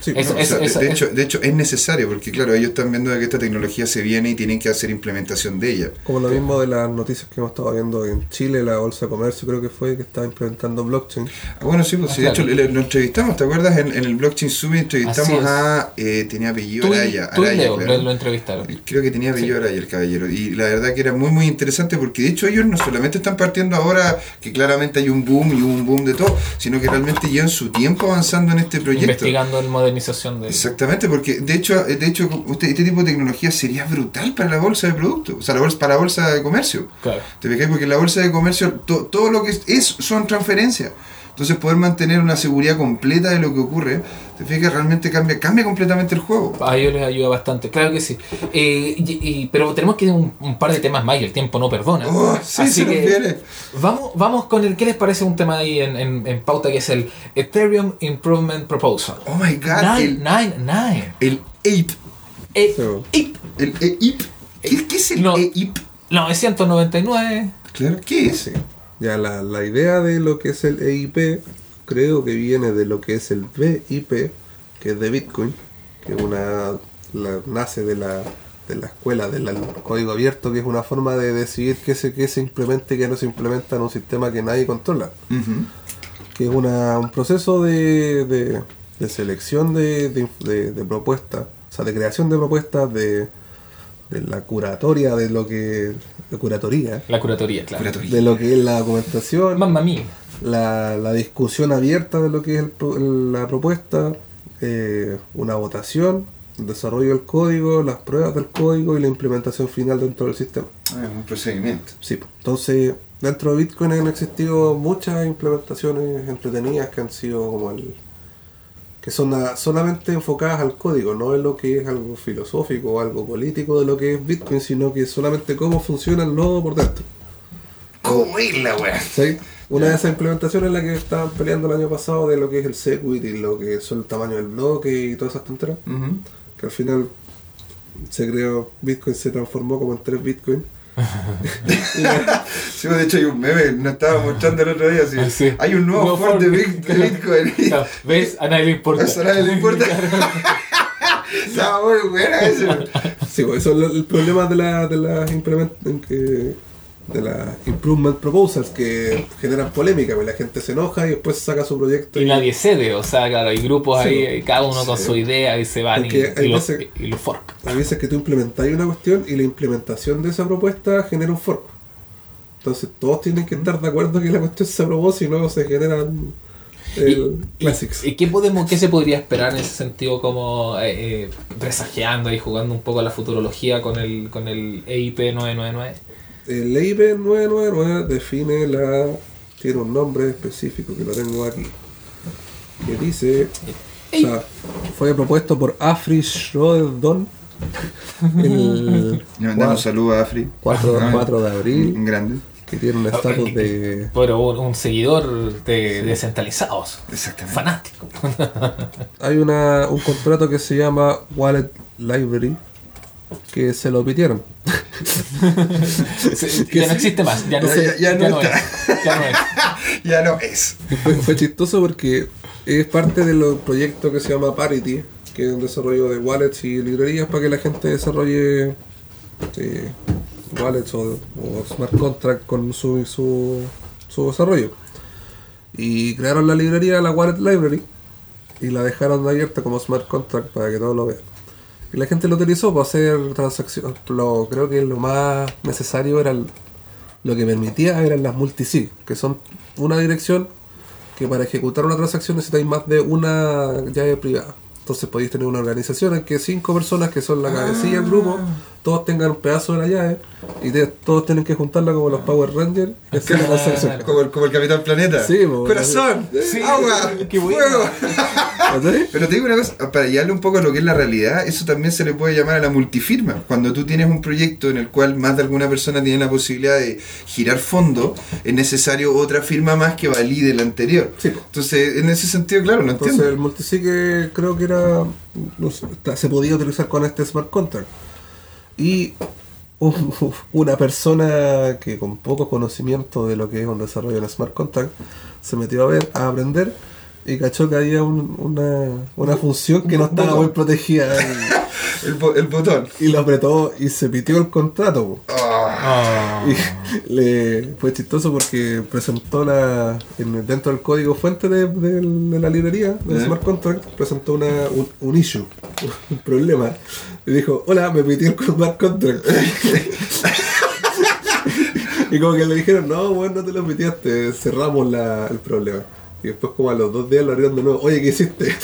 [0.00, 2.90] Sí, Eso- No, o sea, de- hecho, de hecho, es necesario porque, claro, ellos están
[2.90, 5.90] viendo de que esta tecnología se viene y tienen que hacer implementación de ella.
[6.02, 9.10] Como lo mismo de las noticias que hemos estado viendo en Chile, la Bolsa de
[9.10, 11.28] Comercio creo que fue que está implementando blockchain.
[11.60, 13.78] Ah, bueno, sí, pues, Ah, sí, de hecho, le- lo entrevistamos, ¿te acuerdas?
[13.78, 15.92] En, en el Blockchain Summit entrevistamos a.
[15.96, 17.30] eh, tenía apellido Tú, Araya.
[17.30, 17.96] tú y Araya, Leo claro.
[17.98, 18.66] lo, lo entrevistaron.
[18.84, 20.28] Creo que tenía apellido Araya el caballero.
[20.28, 23.36] Y la verdad que era muy, muy interesante porque, de hecho, ellos no solamente están
[23.36, 27.28] partiendo ahora que claramente hay un boom y un boom de todo, sino que realmente
[27.28, 29.06] llevan su tiempo avanzando en este proyecto.
[29.12, 30.48] Investigando en modernización de...
[30.48, 34.58] Exactamente, porque de hecho, de hecho usted, este tipo de tecnología sería brutal para la
[34.58, 36.88] bolsa de productos, o sea, la bolsa, para la bolsa de comercio.
[37.02, 37.20] Claro.
[37.40, 37.68] ¿Te fijas?
[37.68, 40.92] Porque la bolsa de comercio to- todo lo que es, es- son transferencias.
[41.32, 44.02] Entonces poder mantener una seguridad completa de lo que ocurre,
[44.36, 46.52] te fijas, realmente cambia, cambia completamente el juego.
[46.60, 48.18] A ellos les ayuda bastante, claro que sí.
[48.52, 51.32] Eh, y- y- pero tenemos que ir un, un par de temas más y el
[51.32, 52.06] tiempo no perdona.
[52.08, 53.36] Oh, sí, se nos viene.
[53.80, 54.76] Vamos, vamos con el.
[54.76, 58.66] ¿Qué les parece un tema ahí en, en- en pauta que es el Ethereum Improvement
[58.66, 59.16] Proposal?
[59.26, 61.14] Oh my god, Nine, el, nine, nine.
[61.20, 61.94] el APE,
[62.54, 63.18] Eh, Sí.
[63.20, 63.36] ip.
[63.58, 64.20] el EIP.
[64.60, 65.36] ¿Qué, qué es el No.
[65.38, 65.78] EIP?
[66.10, 67.50] 999.
[67.72, 68.38] Claro, ¿qué es?
[68.40, 68.50] Sí.
[69.02, 71.40] Ya la, la idea de lo que es el EIP
[71.86, 74.30] creo que viene de lo que es el BIP,
[74.80, 75.52] que es de Bitcoin,
[76.06, 76.72] que una
[77.12, 78.22] la- nace de la,
[78.68, 79.50] de la escuela del
[79.82, 83.08] código abierto, que es una forma de decidir qué se, qué se implementa y qué
[83.08, 85.10] no se implementa en un sistema que nadie controla.
[86.36, 88.62] Que es una, un proceso de, de,
[89.00, 93.28] de selección de, de, de- de propuestas, o sea, de creación de propuestas, de,
[94.10, 95.92] de la curatoria, de lo que.
[96.32, 97.82] De curatoría, La curatoría, claro.
[97.84, 98.10] Curatoría.
[98.10, 100.02] de lo que es la documentación, Mamma mía.
[100.42, 104.12] la, la discusión abierta de lo que es el la propuesta,
[104.60, 106.24] eh, una votación,
[106.58, 110.66] el desarrollo del código, las pruebas del código y la implementación final dentro del sistema.
[110.94, 111.92] Ah, es un procedimiento.
[112.00, 112.30] Sí, pues.
[112.38, 117.94] entonces dentro de Bitcoin han existido muchas implementaciones entretenidas que han sido como el
[119.02, 123.00] que son a- solamente enfocadas al código, no en lo que es algo filosófico o
[123.00, 126.74] algo político de lo que es Bitcoin, sino que solamente cómo funciona el nodo por
[126.76, 127.04] dentro.
[128.00, 129.00] ¿Cómo es la weá?
[129.00, 129.36] ¿sí?
[129.68, 132.60] Una de esas implementaciones es la que estaban peleando el año pasado de lo que
[132.60, 135.78] es el Segwit y lo que son el tamaño del bloque y todas esas tonteras,
[136.58, 137.08] que al final
[138.10, 140.64] se creó, Bitcoin se transformó como en 3 Bitcoin.
[142.74, 145.02] Sí, de hecho hay un meme, nos estaba mostrando el otro día.
[145.04, 145.52] así, Ah, sí.
[145.58, 146.86] Hay un nuevo Nuevo Ford de Ford.
[146.86, 147.50] De Bitcoin.
[147.68, 148.36] Claro, ¿Ves?
[148.40, 149.04] A nadie le importa.
[149.04, 149.86] Eso a nadie le importa.
[151.46, 152.66] Estaba muy buena eso.
[153.30, 156.54] Sí, pues eso es el problema de la de las implement- en que-
[157.12, 161.78] de las improvement proposals que generan polémica, la gente se enoja y después saca su
[161.78, 164.98] proyecto Y nadie cede, o sea, claro, hay grupos Sí, ahí, y cada uno con
[164.98, 167.54] su idea y se van y, Porque y lo, veces- y lo fork.
[167.64, 171.38] Hay veces que tú implementas una cuestión y la implementación de esa propuesta genera un
[171.38, 171.62] fork.
[172.58, 175.64] Entonces todos tienen que estar de acuerdo que la cuestión se aprobó, si no se
[175.64, 176.32] generan
[176.96, 178.04] el classics.
[178.04, 182.38] ¿Y qué podemos, qué se podría esperar en ese sentido como eh, eh, presagiando y
[182.38, 185.94] jugando un poco a la futurología con el con el EIP 999?
[186.46, 189.06] El EIP 999 define la.
[189.60, 191.66] tiene un nombre específico que lo tengo aquí.
[192.86, 193.48] Que dice
[194.12, 194.42] O sea,
[194.98, 197.18] fue propuesto por Afri Schroeder
[198.38, 200.48] el Le mandamos un saludo a Afri.
[200.60, 202.38] 4, Ah, 4 de abril, Un grande.
[202.66, 204.10] que tiene un estatus de...
[204.12, 206.98] Pero un, un seguidor de descentralizados.
[207.12, 207.54] Exactamente.
[207.54, 208.08] Fanático.
[209.20, 212.56] Hay una, un contrato que se llama Wallet Library,
[213.52, 214.42] que se lo pidieron.
[216.72, 217.48] ya no existe más.
[217.48, 218.58] Ya no, Ya- ya- ya no está.
[218.58, 219.04] es.
[219.04, 219.36] Ya no es.
[220.04, 220.76] Ya no es.
[221.22, 222.28] Fue chistoso porque
[222.66, 225.02] es parte de los proyectos que se llama Parity,
[225.34, 228.74] que es un desarrollo de wallets y librerías para que la gente desarrolle
[229.56, 229.90] eh,
[230.60, 233.60] wallets o, o smart contract con su, su,
[234.08, 234.72] su desarrollo.
[235.76, 237.82] Y crearon la librería, la Wallet Library,
[238.60, 241.20] y la dejaron abierta como smart contract para que todos lo vean.
[241.92, 243.98] Y la gente lo utilizó para hacer transacciones.
[244.06, 249.38] Creo que lo más necesario era lo que permitía eran las multisig, que son
[249.76, 250.48] una dirección
[251.18, 254.54] que para ejecutar una transacción necesitáis más de una llave privada.
[254.80, 258.38] Entonces podéis tener una organización en que cinco personas que son la cabecilla del grupo,
[258.82, 260.18] todos tengan un pedazo de la llave
[260.62, 264.02] y te- todos tienen que juntarla como los Power Rangers y hacer la transacción.
[264.04, 265.24] Como el, como el Capitán Planeta.
[265.24, 267.58] Sí, po, Corazón, Sí, agua, qué bueno.
[267.60, 267.84] fuego.
[269.12, 271.46] Pero te digo una cosa, para llevarle un poco a lo que es la realidad,
[271.46, 273.42] eso también se le puede llamar a la multifirma.
[273.46, 276.78] Cuando tú tienes un proyecto en el cual más de alguna persona tiene la posibilidad
[276.78, 278.14] de girar fondo,
[278.44, 281.12] es necesario otra firma más que valide la anterior.
[281.18, 281.28] Sí.
[281.28, 283.34] Entonces, en ese sentido, claro, no Entonces entiendo.
[283.34, 285.04] el multisig eh, creo que era
[285.58, 287.86] no sé, está- se podía utilizar con este smart contract.
[288.76, 289.14] Y
[289.78, 290.12] un-
[290.52, 294.90] una persona que con poco conocimiento de lo que es un desarrollo en smart contract
[295.40, 296.74] se metió a ver, a aprender
[297.26, 301.16] y cachó que había un- una, una función que no estaba muy protegida
[302.04, 302.88] El, el botón.
[302.98, 305.18] y, y lo apretó y se pitió el contrato.
[305.26, 305.34] po.
[305.84, 306.44] Ah.
[306.46, 311.68] Y le fue chistoso porque presentó la en- dentro del código fuente de,
[312.38, 313.24] la librería del Ya.
[313.26, 315.44] smart contract presentó una, un, un issue
[316.10, 316.70] un problema
[317.26, 319.26] y dijo hola me pitió el smart contract
[322.10, 325.80] y como que le dijeron no bueno no te lo pitiaste cerramos la, el problema
[326.22, 328.54] y después como a los dos días lo abrieron de nuevo oye ¿qué hiciste?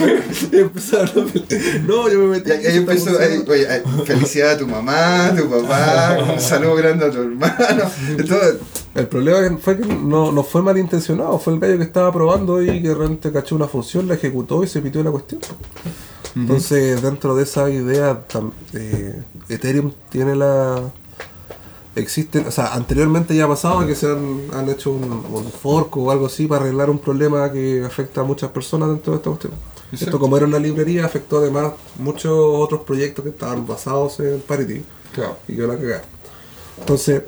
[0.52, 3.22] y empezaron a no yo me metí y ahí empezó, función".
[3.22, 7.22] ahí, oye, ahí, felicidad a tu mamá, a tu papá, un saludo grande a tu
[7.22, 7.84] hermano.
[8.28, 8.58] Todo,
[8.94, 12.82] El problema fue que no, no fue malintencionado, fue el gallo que estaba probando y
[12.82, 15.40] que realmente cachó una función, la ejecutó y se pitió la cuestión.
[16.36, 18.24] Entonces, dentro de esa idea,
[18.72, 20.92] eh, Ethereum tiene la.
[21.96, 25.96] Existen, o sea, anteriormente ya ha pasado que se han, han hecho un, un fork
[25.96, 29.30] o algo así para arreglar un problema que afecta a muchas personas dentro de esta
[29.30, 29.52] cuestión.
[29.92, 30.04] Exacto.
[30.06, 34.82] Esto, como era una librería, afectó además muchos otros proyectos que estaban basados en Parity
[35.12, 35.36] claro.
[35.46, 36.02] y yo la cagada.
[36.80, 37.22] Entonces,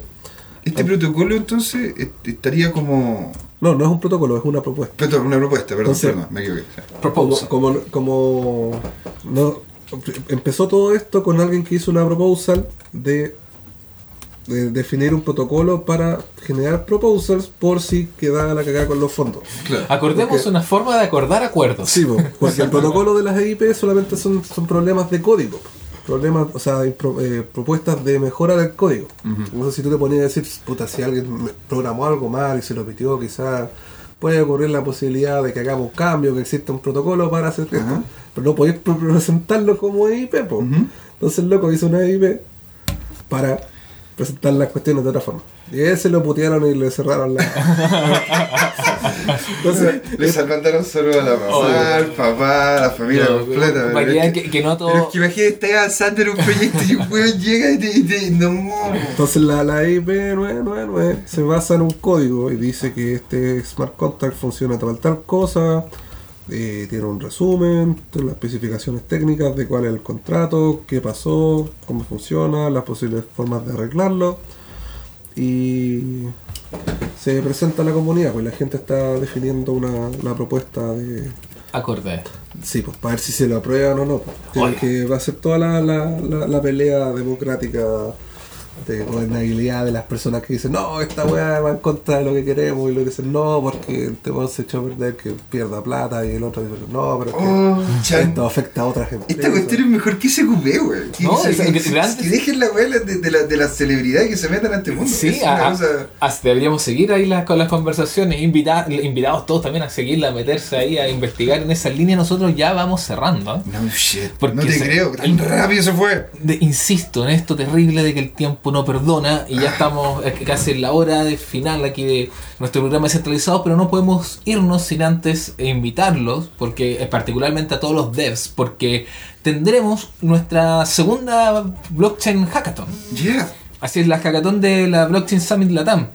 [0.64, 3.30] Este protocolo entonces est- estaría como...
[3.60, 4.96] no, no es un protocolo, es una propuesta.
[4.96, 6.64] Perdón, una propuesta, perdón, Entonces- perdón, me equivoqué.
[6.90, 7.48] como, Proposal.
[7.48, 8.80] como, como
[9.22, 9.60] no,
[10.28, 13.36] empezó todo esto con alguien que hizo una proposal de,
[14.47, 19.42] de definir un protocolo para generar proposals por si quedaba la cagada con los fondos.
[19.66, 19.86] Claro.
[19.88, 21.90] Acordemos Porque- una forma de acordar acuerdos.
[21.90, 25.61] Sí, po, porque el protocolo de las EIP solamente son, son problemas de código.
[26.07, 29.09] Problemas, o sea, pro- eh, propuestas de mejora del código.
[29.53, 31.26] No sé si tú te ponías a decir, puta, si alguien
[31.68, 33.68] programó algo mal y se lo pitió, quizás
[34.20, 37.64] puede ocurrir la posibilidad de que hagamos un cambio, que exista un protocolo para hacer
[37.72, 38.03] esto.
[38.34, 40.59] Pero no podéis pre- presentarlo como EIP, po.
[40.59, 40.86] Ujú.
[41.14, 42.40] Entonces el loco hizo una EIP
[43.28, 43.61] para
[44.16, 45.42] presentar las cuestiones de otra forma.
[45.70, 47.44] Y a ese lo putearon y le cerraron la.
[49.58, 51.78] Entonces, Les mandaron saludos a la mamá, Obvio.
[51.78, 53.90] al papá, a la familia No, completa.
[53.92, 54.96] pero que es que- no Pero todo.
[54.96, 58.02] es que imagínate, estás avanzando en un proyecto y un weón llega y te, y
[58.02, 58.70] te- no.
[59.10, 63.96] Entonces la, la IP 999 se basa en un código y dice que este smart
[63.96, 65.84] contract funciona tal tal cosa,
[66.51, 71.68] eh, tiene un resumen, tiene las especificaciones técnicas de cuál es el contrato, qué pasó,
[71.86, 74.38] cómo funciona, las posibles formas de arreglarlo
[75.34, 76.24] y
[77.18, 81.30] se presenta a la comunidad, pues la gente está definiendo una, una propuesta de,
[81.72, 82.22] Acordé.
[82.62, 84.22] Sí, pues para ver si se lo aprueban o no.
[84.55, 84.76] Pues.
[84.76, 87.84] Que va a ser toda la, la, la, la pelea democrática
[88.86, 92.32] de gobernabilidad de las personas que dicen no, esta weá va en contra de lo
[92.34, 95.32] que queremos y lo que dicen no, porque el tema se echó a perder que
[95.50, 97.46] pierda plata y el otro dice no, pero es que
[98.16, 99.36] Oh, esto afecta a otras empresas.
[99.36, 101.10] Esta cuestión es mejor que SQP, güey.
[101.16, 102.22] Que, No, se- es- que, es grande.
[102.22, 104.76] que dejen la weá de, de la, de la celebridad y que se metan a
[104.76, 105.10] este mundo.
[105.12, 109.90] Sí, a- cosa- deberíamos seguir ahí las, con las conversaciones, invita- invitados todos también a
[109.90, 112.16] seguirla, a meterse ahí, a investigar en esa línea.
[112.16, 113.56] Nosotros ya vamos cerrando.
[113.56, 113.60] ¿eh?
[113.72, 114.30] No shit.
[114.38, 116.26] Porque no te se- creo, tan el- rápido se fue.
[116.40, 120.72] De- insisto en esto terrible de que el tiempo no perdona y ya estamos casi
[120.72, 125.02] en la hora de final aquí de nuestro programa descentralizado, pero no podemos irnos sin
[125.02, 129.06] antes invitarlos, porque eh, particularmente a todos los devs, porque
[129.42, 132.86] tendremos nuestra segunda blockchain hackathon.
[133.14, 133.52] Yeah.
[133.80, 136.08] Así es, la hackathon de la Blockchain Summit Latam.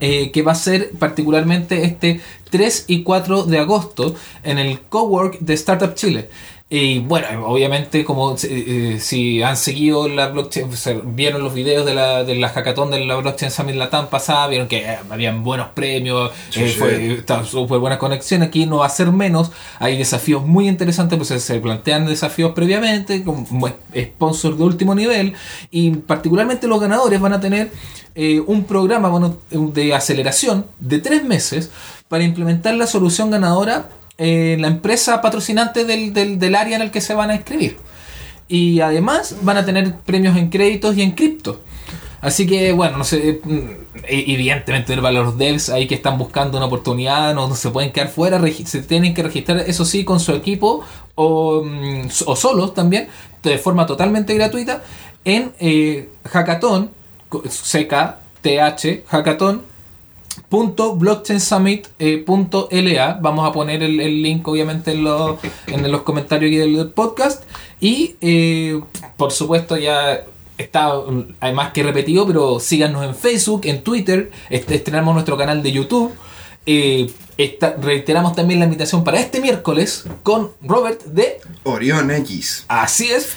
[0.00, 2.20] eh, que va a ser particularmente este
[2.50, 6.30] 3 y 4 de agosto en el Cowork de Startup Chile.
[6.70, 10.68] Y bueno, obviamente como eh, eh, si han seguido la blockchain,
[11.16, 14.68] vieron los videos de la, de la hackathon de la Blockchain Summit Latam pasada, vieron
[14.68, 16.74] que eh, habían buenos premios, Sí, eh, sí.
[16.78, 18.42] fue, súper buena conexión.
[18.42, 23.24] Aquí no va a ser menos, hay desafíos muy interesantes, pues se- plantean desafíos previamente,
[23.24, 23.46] como
[23.96, 25.32] sponsor de último nivel,
[25.70, 27.70] y particularmente los ganadores van a tener
[28.46, 31.70] un programa bueno, de aceleración de tres meses
[32.08, 33.88] para implementar la solución ganadora
[34.18, 37.76] en la empresa patrocinante del, del, del área en el que se van a inscribir.
[38.48, 41.62] Y además van a tener premios en créditos y en cripto.
[42.20, 43.58] Así que, bueno, no sé, mm,
[44.08, 48.08] e- evidentemente para los devs ahí que están buscando una oportunidad, no, se pueden quedar
[48.08, 50.82] fuera, se tienen que registrar, eso sí, con su equipo
[51.14, 53.08] o, mm, o solos también,
[53.42, 54.82] de forma totalmente gratuita,
[55.24, 56.90] en eh, Hackathon,
[57.30, 59.62] CKTH, Hackathon,
[60.50, 66.76] blockchainsummit.la vamos a poner el, el link obviamente en los, en los comentarios aquí del,
[66.76, 67.44] del podcast.
[67.80, 68.80] Y eh,
[69.16, 70.24] por supuesto ya
[70.56, 74.30] está mm, además que repetido pero síganos en Facebook en Twitter.
[74.50, 76.12] Est- estrenamos nuestro canal de YouTube.
[76.66, 82.64] Eh, esta- reiteramos también la invitación para este miércoles con Robert de Orión X.
[82.68, 83.30] Así es.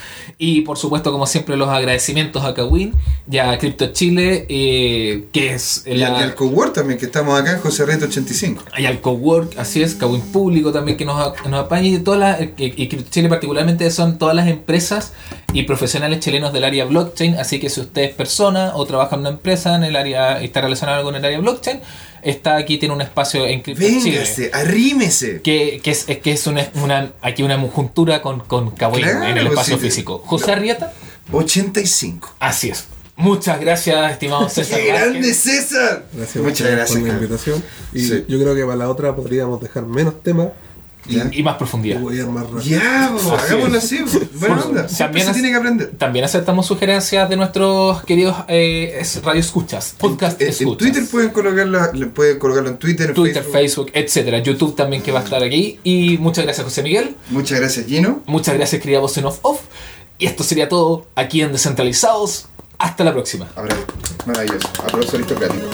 [0.44, 2.96] Y por supuesto, como siempre, los agradecimientos a Kawin
[3.30, 7.52] y a Crypto Chile, eh, que es al, y al Cowork también, que estamos acá
[7.52, 8.64] en José Reto 85.
[8.76, 11.16] y al Cowork, así es, Kawin Público también que nos,
[11.46, 15.14] nos apaña y todas las, y, Crypto Chile particularmente son todas las empresas
[15.54, 19.20] y profesionales chilenos del área blockchain, así que si usted es persona o trabaja en
[19.20, 21.82] una empresa en el área, está relacionado con el área blockchain,
[22.24, 23.62] está aquí, tiene un espacio en.
[23.66, 25.42] Véngase, arrímese.
[25.42, 29.38] Que, que es, que es una, una- aquí una juntura con, con Kawin Claro, en
[29.38, 30.22] el espacio sí, físico.
[30.26, 30.94] José Arrieta.
[31.32, 32.36] 85.
[32.40, 32.86] Así es.
[33.16, 34.80] Muchas gracias, estimado César.
[34.80, 35.12] ¡Qué Vázquez.
[35.12, 36.06] grande César!
[36.14, 37.00] Gracias Muchas por gracias.
[37.02, 37.22] la Carlos.
[37.24, 37.64] invitación.
[37.94, 38.26] Y Sí.
[38.28, 40.48] yo creo que para la otra podríamos dejar menos temas
[41.10, 42.00] Y, más profundidad.
[42.00, 42.26] voy a.
[42.64, 44.00] Ya, bo, Así hagámoslo así.
[44.04, 44.20] bo.
[44.40, 44.88] Buena onda.
[44.88, 45.92] También se tiene que aprender.
[45.98, 50.78] También aceptamos sugerencias de nuestros queridos eh, radio escuchas, podcast En- en, escuchas.
[50.78, 53.62] Twitter pueden colocarla, pueden colocarlo en Twitter, en Twitter, Facebook.
[53.62, 54.40] Facebook, etcétera.
[54.40, 55.80] YouTube también que va a estar aquí.
[55.84, 57.16] Y muchas gracias, José Miguel.
[57.30, 58.22] Muchas gracias, Gino.
[58.28, 59.62] Muchas gracias, querida voz en off off.
[60.20, 62.46] Y esto sería todo aquí en Descentralizados.
[62.78, 63.48] Hasta la próxima.
[63.56, 63.76] Ahora,
[64.26, 64.68] maravilloso.
[64.84, 65.68] Aplauso aristocrático.